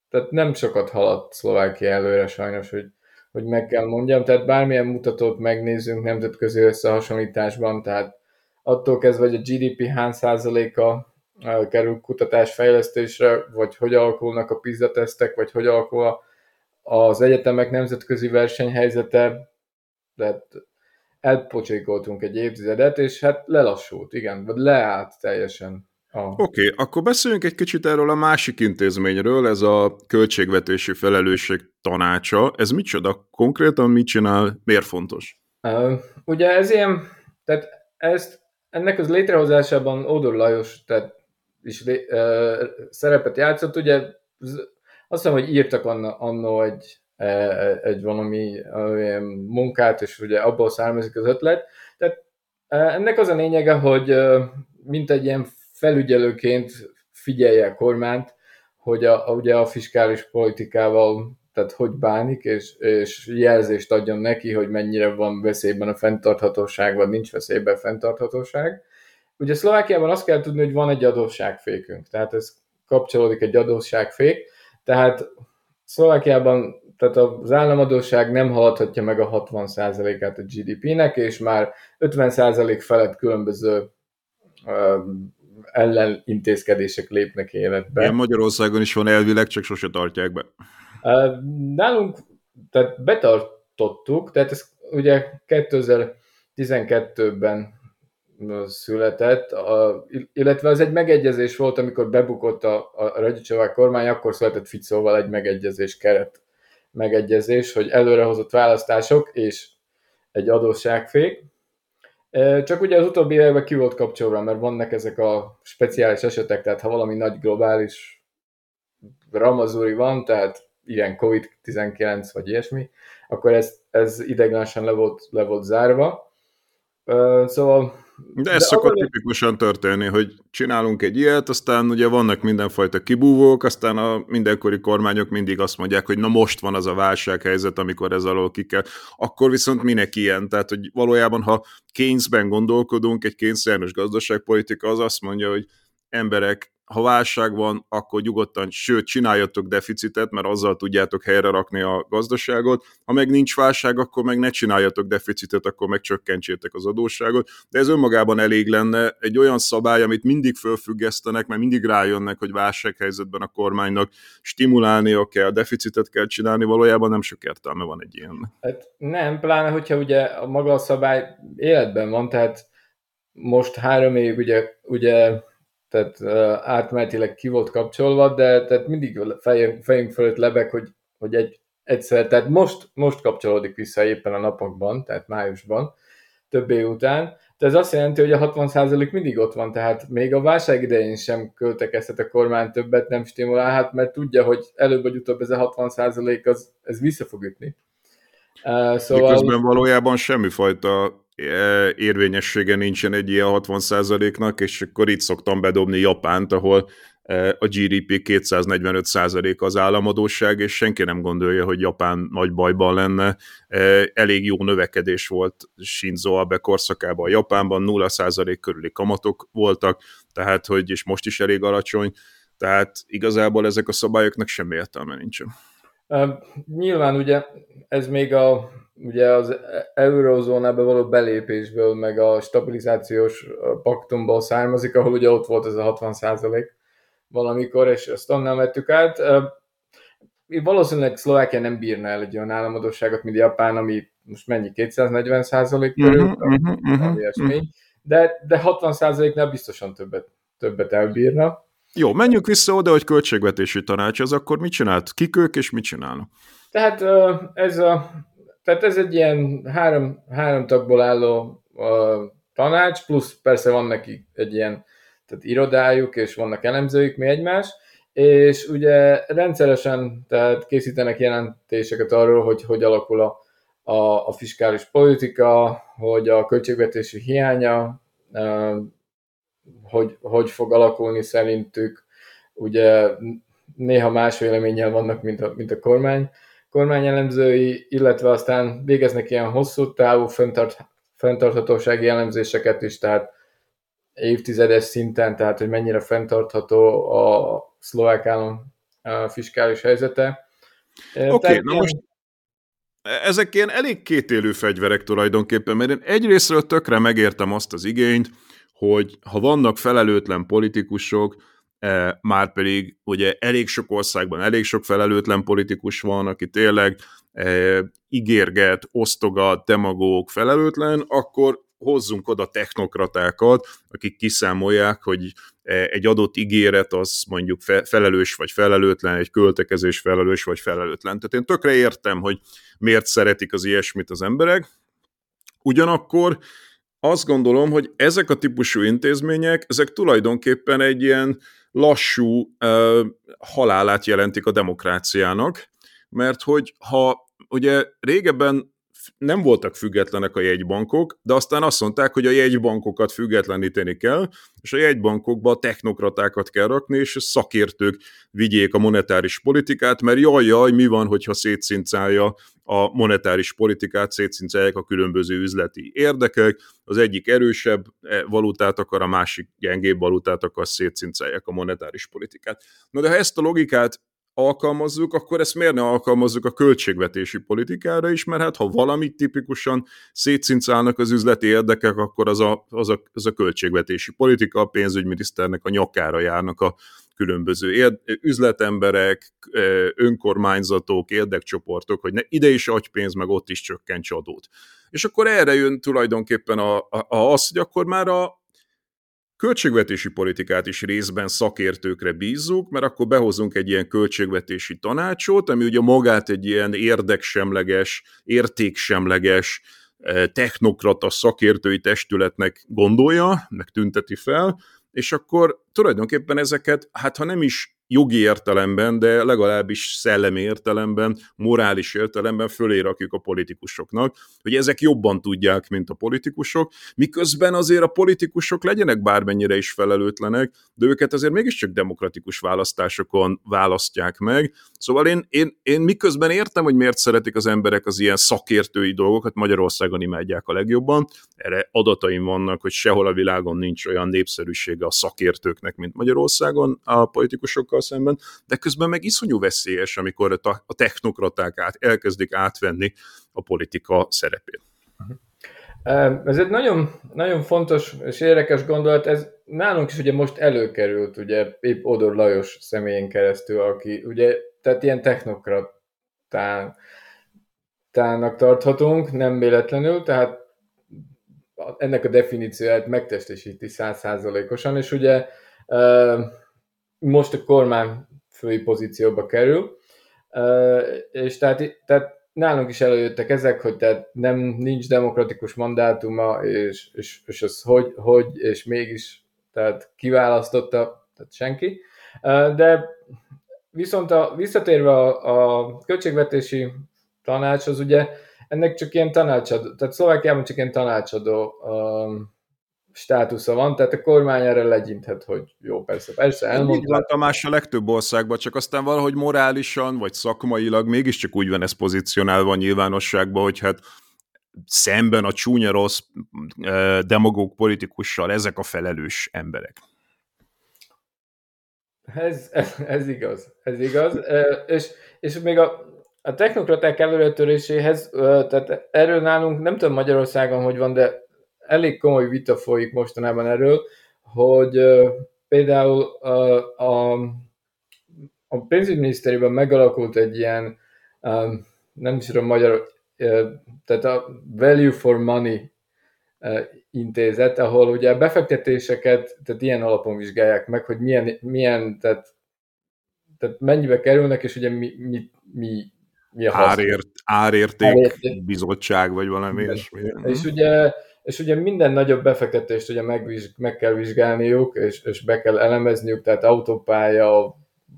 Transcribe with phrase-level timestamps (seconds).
[0.09, 2.85] tehát nem sokat haladt Szlovákia előre sajnos, hogy,
[3.31, 8.17] hogy meg kell mondjam, tehát bármilyen mutatót megnézzünk nemzetközi összehasonlításban, tehát
[8.63, 11.13] attól kezdve, hogy a GDP hány százaléka
[11.69, 16.19] kerül kutatásfejlesztésre, vagy hogy alakulnak a PISA tesztek, vagy hogy alakul
[16.81, 19.51] az egyetemek nemzetközi versenyhelyzete,
[20.15, 20.45] tehát
[21.19, 25.88] elpocsékoltunk egy évtizedet, és hát lelassult, igen, vagy leállt teljesen.
[26.11, 26.31] Oh.
[26.31, 32.53] Oké, okay, akkor beszéljünk egy kicsit erről a másik intézményről, ez a költségvetési felelősség tanácsa.
[32.57, 33.27] Ez micsoda?
[33.31, 34.59] Konkrétan mit csinál?
[34.63, 35.39] Miért fontos?
[35.61, 35.93] Uh,
[36.25, 37.07] ugye ez ilyen,
[37.43, 41.15] tehát ezt, ennek az létrehozásában Ódor Lajos tehát
[41.63, 44.01] is uh, szerepet játszott, ugye
[45.07, 46.97] azt hiszem, hogy írtak anna, annó egy,
[47.83, 48.61] egy valami
[49.47, 51.65] munkát, és ugye abból származik az ötlet.
[51.97, 52.23] Tehát
[52.67, 54.15] ennek az a lényege, hogy
[54.83, 55.47] mint egy ilyen
[55.79, 56.71] felügyelőként
[57.11, 58.35] figyelje a kormányt,
[58.77, 64.53] hogy a, a, ugye a fiskális politikával tehát hogy bánik, és, és jelzést adjon neki,
[64.53, 68.81] hogy mennyire van veszélyben a fenntarthatóság, vagy nincs veszélyben a fenntarthatóság.
[69.37, 72.53] Ugye Szlovákiában azt kell tudni, hogy van egy adósságfékünk, tehát ez
[72.87, 74.37] kapcsolódik egy adósságfék,
[74.83, 75.29] tehát
[75.83, 83.15] Szlovákiában tehát az államadóság nem haladhatja meg a 60%-át a GDP-nek, és már 50% felett
[83.15, 83.89] különböző
[85.71, 88.01] ellenintézkedések lépnek életbe.
[88.01, 90.45] Igen, Magyarországon is van elvileg, csak sose tartják be.
[91.75, 92.17] Nálunk
[92.71, 97.77] tehát betartottuk, tehát ez ugye 2012-ben
[98.65, 104.67] született, a, illetve az egy megegyezés volt, amikor bebukott a, a Radicsová kormány, akkor született
[104.67, 106.41] Ficóval egy megegyezés, keret
[106.91, 109.67] megegyezés, hogy előrehozott választások és
[110.31, 111.43] egy adósságfék,
[112.63, 116.81] csak ugye az utóbbi években ki volt kapcsolva, mert vannak ezek a speciális esetek, tehát
[116.81, 118.23] ha valami nagy globális
[119.31, 122.89] ramazúri van, tehát ilyen COVID-19 vagy ilyesmi,
[123.27, 126.33] akkor ez, ez ideiglenesen le volt, le volt zárva.
[127.45, 127.93] Szóval
[128.33, 129.03] de ez De szokott ahol...
[129.03, 135.29] tipikusan történni, hogy csinálunk egy ilyet, aztán ugye vannak mindenfajta kibúvók, aztán a mindenkori kormányok
[135.29, 138.83] mindig azt mondják, hogy na most van az a válsághelyzet, amikor ez alól ki kell.
[139.15, 140.49] Akkor viszont minek ilyen?
[140.49, 145.65] Tehát, hogy valójában, ha Keynesben gondolkodunk, egy Keynesiánus gazdaságpolitika az azt mondja, hogy
[146.09, 152.05] emberek, ha válság van, akkor nyugodtan, sőt, csináljatok deficitet, mert azzal tudjátok helyre rakni a
[152.09, 152.85] gazdaságot.
[153.05, 157.49] Ha meg nincs válság, akkor meg ne csináljatok deficitet, akkor meg csökkentsétek az adósságot.
[157.69, 162.51] De ez önmagában elég lenne egy olyan szabály, amit mindig fölfüggesztenek, mert mindig rájönnek, hogy
[162.51, 164.09] válsághelyzetben a kormánynak
[164.41, 168.53] stimulálnia kell, deficitet kell csinálni, valójában nem sok értelme van egy ilyen.
[168.61, 172.67] Hát nem, pláne, hogyha ugye a maga a szabály életben van, tehát
[173.31, 175.47] most három év ugye, ugye
[175.89, 176.23] tehát
[176.63, 182.27] átmenetileg ki volt kapcsolva, de tehát mindig fejünk, fejünk fölött lebeg, hogy, hogy egy, egyszer,
[182.27, 185.93] tehát most, most kapcsolódik vissza éppen a napokban, tehát májusban,
[186.49, 190.33] több év után, de ez azt jelenti, hogy a 60% mindig ott van, tehát még
[190.33, 195.15] a válság idején sem költekezhet a kormány többet, nem stimulálhat, mert tudja, hogy előbb vagy
[195.15, 197.75] utóbb ez a 60% az, ez vissza fog ütni.
[198.63, 199.31] Uh, szóval...
[199.31, 201.23] Miközben valójában semmifajta
[201.95, 206.89] érvényessége nincsen egy ilyen 60%-nak, és akkor itt szoktam bedobni Japánt, ahol
[207.59, 213.37] a GDP 245% az államadóság, és senki nem gondolja, hogy Japán nagy bajban lenne.
[214.13, 220.01] Elég jó növekedés volt Shinzo Abe korszakában Japánban, 0% körüli kamatok voltak,
[220.33, 222.11] tehát hogy, és most is elég alacsony,
[222.57, 225.47] tehát igazából ezek a szabályoknak semmi értelme nincsen.
[226.65, 227.45] Nyilván ugye
[227.87, 229.59] ez még a ugye az
[229.93, 233.47] eurozónába való belépésből, meg a stabilizációs
[233.83, 236.75] paktumból származik, ahol ugye ott volt ez a 60 százalék
[237.27, 239.21] valamikor, és ezt onnan vettük át.
[240.47, 245.93] Valószínűleg Szlovákia nem bírna el egy olyan államadóságot, mint Japán, ami most mennyi, 240 százalék
[245.93, 247.61] körül, uh-huh, uh-huh, uh-huh.
[248.01, 251.67] de, de 60 százaléknál biztosan többet, többet elbírna.
[251.93, 255.13] Jó, menjünk vissza oda, hogy költségvetési tanács, az akkor mit csinált?
[255.13, 256.29] Kik ők, és mit csinálnak?
[256.71, 257.01] Tehát
[257.53, 258.11] ez a
[258.63, 261.63] tehát ez egy ilyen három, három tagból álló
[262.53, 264.85] tanács, plusz persze van neki egy ilyen
[265.25, 267.73] tehát irodájuk, és vannak elemzőik mi egymás,
[268.13, 273.37] és ugye rendszeresen tehát készítenek jelentéseket arról, hogy hogy alakul a,
[273.83, 278.01] a, a fiskális politika, hogy a költségvetési hiánya,
[279.83, 282.05] hogy, hogy fog alakulni szerintük.
[282.53, 283.09] Ugye
[283.75, 286.29] néha más véleménnyel vannak, mint a, mint a kormány,
[286.69, 290.77] kormányelemzői, illetve aztán végeznek ilyen hosszú távú fenntart,
[291.15, 293.31] fenntarthatósági elemzéseket is, tehát
[294.13, 298.73] évtizedes szinten, tehát hogy mennyire fenntartható a szlovák állam
[299.27, 300.47] fiskális helyzete.
[301.15, 301.95] Oké, okay, na most
[303.01, 308.29] ezek ilyen elég kétélű fegyverek tulajdonképpen, mert én egyrésztről tökre megértem azt az igényt,
[308.79, 311.35] hogy ha vannak felelőtlen politikusok,
[311.79, 316.97] e, már pedig ugye elég sok országban elég sok felelőtlen politikus van, aki tényleg
[317.31, 326.37] e, ígérget, osztogat, demagóg, felelőtlen, akkor hozzunk oda technokratákat, akik kiszámolják, hogy e, egy adott
[326.37, 331.19] ígéret az mondjuk felelős vagy felelőtlen, egy költekezés felelős vagy felelőtlen.
[331.19, 332.39] Tehát én tökre értem, hogy
[332.77, 334.67] miért szeretik az ilyesmit az emberek.
[335.61, 336.39] Ugyanakkor
[336.99, 341.39] azt gondolom, hogy ezek a típusú intézmények, ezek tulajdonképpen egy ilyen
[341.71, 343.05] lassú uh,
[343.39, 345.69] halálát jelentik a demokráciának,
[346.09, 347.17] mert hogy ha
[347.49, 348.73] ugye régebben
[349.17, 354.29] nem voltak függetlenek a jegybankok, de aztán azt mondták, hogy a jegybankokat függetleníteni kell,
[354.61, 360.71] és a jegybankokba technokratákat kell rakni, és szakértők vigyék a monetáris politikát, mert jaj, jaj,
[360.71, 367.85] mi van, hogyha szétszincálja a monetáris politikát, szétszincálják a különböző üzleti érdekek, az egyik erősebb
[368.01, 372.63] e, valutát akar, a másik gyengébb valutát akar, szétszincálják a monetáris politikát.
[372.89, 374.01] Na de ha ezt a logikát
[374.47, 379.85] alkalmazzuk, akkor ezt miért ne alkalmazzuk a költségvetési politikára is, mert hát ha valamit tipikusan
[380.13, 385.65] szétszincálnak az üzleti érdekek, akkor az a, az a, az a költségvetési politika, a pénzügyminiszternek
[385.65, 386.75] a nyakára járnak a
[387.15, 389.33] különböző érd, üzletemberek,
[389.95, 394.47] önkormányzatok, érdekcsoportok, hogy ne, ide is adj pénz, meg ott is csökkents adót.
[394.89, 398.38] És akkor erre jön tulajdonképpen a, a, a, az, hogy akkor már a,
[399.39, 405.79] költségvetési politikát is részben szakértőkre bízzuk, mert akkor behozunk egy ilyen költségvetési tanácsot, ami ugye
[405.79, 409.61] magát egy ilyen érdeksemleges, értéksemleges,
[409.97, 414.59] eh, technokrata szakértői testületnek gondolja, meg tünteti fel,
[414.91, 421.93] és akkor tulajdonképpen ezeket, hát ha nem is jogi értelemben, de legalábbis szellemi értelemben, morális
[421.93, 427.87] értelemben fölé rakjuk a politikusoknak, hogy ezek jobban tudják, mint a politikusok, miközben azért a
[427.87, 434.53] politikusok legyenek bármennyire is felelőtlenek, de őket azért mégiscsak demokratikus választásokon választják meg.
[434.79, 439.33] Szóval én, én, én miközben értem, hogy miért szeretik az emberek az ilyen szakértői dolgokat,
[439.33, 444.91] Magyarországon imádják a legjobban, erre adataim vannak, hogy sehol a világon nincs olyan népszerűsége a
[444.91, 451.57] szakértőknek, mint Magyarországon a politikusokkal, másokkal szemben, de közben meg iszonyú veszélyes, amikor a technokraták
[451.59, 452.93] át, elkezdik átvenni
[453.31, 454.61] a politika szerepét.
[456.25, 461.57] Ez egy nagyon, nagyon fontos és érdekes gondolat, ez nálunk is ugye most előkerült, ugye
[461.59, 466.75] épp Odor Lajos személyén keresztül, aki ugye, tehát ilyen technokratának
[468.35, 470.37] tarthatunk, nem véletlenül, tehát
[471.77, 475.25] ennek a definícióját megtestesíti százszázalékosan, és ugye
[476.99, 479.77] most a kormány fői pozícióba kerül,
[481.11, 487.21] és tehát, tehát nálunk is előjöttek ezek, hogy tehát nem nincs demokratikus mandátuma, és, és,
[487.25, 491.81] és az hogy, hogy, és mégis tehát kiválasztotta, tehát senki.
[492.55, 492.85] De
[493.71, 496.71] viszont a, visszatérve a, a költségvetési
[497.23, 498.07] tanács, az ugye
[498.47, 502.33] ennek csak ilyen tanácsadó, tehát Szlovákiában csak ilyen tanácsadó um,
[502.93, 507.05] státusza van, tehát a kormány erre legyinthet, hogy jó, persze, persze, elmondta.
[507.07, 512.51] Tamás a legtöbb országban, csak aztán valahogy morálisan, vagy szakmailag mégiscsak úgy van ez pozícionálva
[512.51, 513.79] a nyilvánosságban, hogy hát
[514.65, 515.99] szemben a csúnya rossz
[516.61, 519.77] eh, demagóg politikussal ezek a felelős emberek.
[522.15, 525.85] Ez, ez, ez igaz, ez igaz, eh, és, és még a,
[526.21, 531.27] a technokraták előretöréséhez, eh, tehát erről nálunk, nem tudom Magyarországon, hogy van, de
[531.69, 533.81] elég komoly vita folyik mostanában erről,
[534.21, 534.79] hogy
[535.47, 537.11] például uh, a,
[538.47, 540.77] a pénzügyminisztériumban megalakult egy ilyen,
[541.93, 542.87] nem is tudom magyar,
[543.85, 545.71] tehát a Value for Money
[546.91, 552.27] intézet, ahol ugye a befektetéseket, tehát ilyen alapon vizsgálják meg, hogy milyen, milyen tehát,
[553.37, 555.91] tehát mennyibe kerülnek, és ugye mi, mi, mi
[556.31, 560.01] mi a Árért, árérték, árérték bizottság, vagy valami ilyesmi.
[560.23, 565.41] És ugye és ugye minden nagyobb befektetést ugye megvizs, meg kell vizsgálniuk, és, és be
[565.41, 567.55] kell elemezniük, tehát autópálya,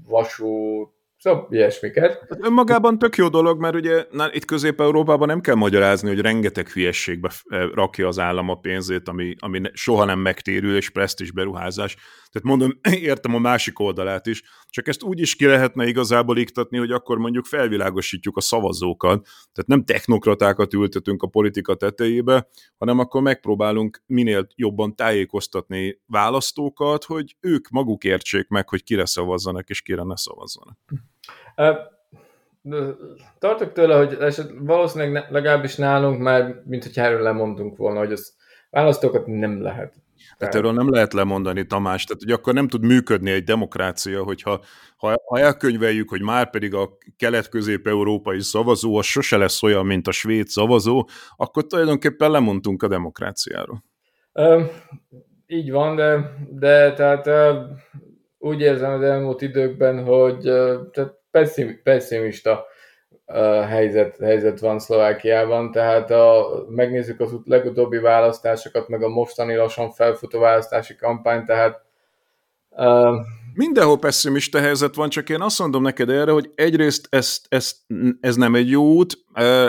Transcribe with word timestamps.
vasút, 0.07 0.89
Szóval 1.21 1.47
ilyesmiket. 1.49 2.25
Hát 2.29 2.45
önmagában 2.45 2.97
tök 2.97 3.15
jó 3.15 3.27
dolog, 3.27 3.59
mert 3.59 3.75
ugye 3.75 4.05
na, 4.11 4.33
itt 4.33 4.45
Közép-Európában 4.45 5.27
nem 5.27 5.41
kell 5.41 5.55
magyarázni, 5.55 6.07
hogy 6.07 6.19
rengeteg 6.19 6.69
hülyességbe 6.69 7.31
rakja 7.73 8.07
az 8.07 8.19
állam 8.19 8.49
a 8.49 8.55
pénzét, 8.55 9.07
ami, 9.07 9.35
ami 9.39 9.61
soha 9.73 10.05
nem 10.05 10.19
megtérül, 10.19 10.75
és 10.75 10.89
presztis 10.89 11.31
beruházás. 11.31 11.95
Tehát 12.31 12.47
mondom, 12.47 12.79
értem 13.11 13.35
a 13.35 13.39
másik 13.39 13.79
oldalát 13.79 14.27
is, 14.27 14.43
csak 14.71 14.87
ezt 14.87 15.03
úgy 15.03 15.19
is 15.19 15.35
ki 15.35 15.45
lehetne 15.45 15.87
igazából 15.87 16.37
iktatni, 16.37 16.77
hogy 16.77 16.91
akkor 16.91 17.17
mondjuk 17.17 17.45
felvilágosítjuk 17.45 18.37
a 18.37 18.41
szavazókat, 18.41 19.23
tehát 19.23 19.67
nem 19.67 19.83
technokratákat 19.83 20.73
ültetünk 20.73 21.23
a 21.23 21.27
politika 21.27 21.75
tetejébe, 21.75 22.47
hanem 22.77 22.99
akkor 22.99 23.21
megpróbálunk 23.21 24.03
minél 24.05 24.47
jobban 24.55 24.95
tájékoztatni 24.95 26.01
választókat, 26.05 27.03
hogy 27.03 27.35
ők 27.39 27.69
maguk 27.69 28.03
értsék 28.03 28.47
meg, 28.47 28.69
hogy 28.69 28.83
kire 28.83 29.05
szavazzanak 29.05 29.69
és 29.69 29.81
kire 29.81 30.03
ne 30.03 30.15
szavazzanak. 30.15 30.77
Tartok 33.39 33.71
tőle, 33.71 33.95
hogy 33.95 34.17
valószínűleg 34.59 35.31
legalábbis 35.31 35.75
nálunk 35.75 36.19
már, 36.19 36.61
mint 36.65 36.83
hogy 36.83 36.97
erről 36.97 37.21
lemondunk 37.21 37.77
volna, 37.77 37.99
hogy 37.99 38.11
az 38.11 38.33
választókat 38.69 39.27
nem 39.27 39.61
lehet. 39.61 39.95
Tehát 40.37 40.55
erről 40.55 40.73
nem 40.73 40.89
lehet 40.89 41.13
lemondani, 41.13 41.65
Tamás, 41.65 42.03
tehát 42.03 42.21
hogy 42.23 42.31
akkor 42.31 42.53
nem 42.53 42.67
tud 42.67 42.83
működni 42.83 43.31
egy 43.31 43.43
demokrácia, 43.43 44.23
hogyha 44.23 44.63
ha, 44.97 45.15
ha 45.25 45.39
elkönyveljük, 45.39 46.09
hogy 46.09 46.21
már 46.21 46.49
pedig 46.49 46.73
a 46.73 46.97
kelet-közép-európai 47.17 48.41
szavazó 48.41 48.97
az 48.97 49.05
sose 49.05 49.37
lesz 49.37 49.63
olyan, 49.63 49.85
mint 49.85 50.07
a 50.07 50.11
svéd 50.11 50.47
szavazó, 50.47 51.07
akkor 51.35 51.67
tulajdonképpen 51.67 52.31
lemondtunk 52.31 52.83
a 52.83 52.87
demokráciáról. 52.87 53.83
Ö, 54.33 54.63
így 55.47 55.71
van, 55.71 55.95
de, 55.95 56.35
de 56.49 56.93
tehát 56.93 57.29
úgy 58.37 58.61
érzem 58.61 58.91
az 58.91 59.01
elmúlt 59.01 59.41
időkben, 59.41 60.03
hogy 60.03 60.41
tehát 60.91 61.19
pessim, 61.31 61.79
pessimista 61.83 62.65
helyzet, 63.67 64.17
helyzet 64.17 64.59
van 64.59 64.79
Szlovákiában, 64.79 65.71
tehát 65.71 66.11
a, 66.11 66.45
megnézzük 66.69 67.19
az 67.19 67.35
legutóbbi 67.45 67.97
választásokat, 67.97 68.87
meg 68.87 69.03
a 69.03 69.09
mostani 69.09 69.55
lassan 69.55 69.91
felfutó 69.91 70.39
választási 70.39 70.95
kampány, 70.95 71.45
tehát 71.45 71.81
uh, 72.69 73.15
Mindenhol 73.53 73.99
pessimista 73.99 74.59
helyzet 74.59 74.95
van, 74.95 75.09
csak 75.09 75.29
én 75.29 75.41
azt 75.41 75.59
mondom 75.59 75.81
neked 75.81 76.09
erre, 76.09 76.31
hogy 76.31 76.51
egyrészt 76.55 77.07
ezt, 77.09 77.45
ezt, 77.49 77.77
ez 78.19 78.35
nem 78.35 78.55
egy 78.55 78.69
jó 78.69 78.83
út, 78.83 79.17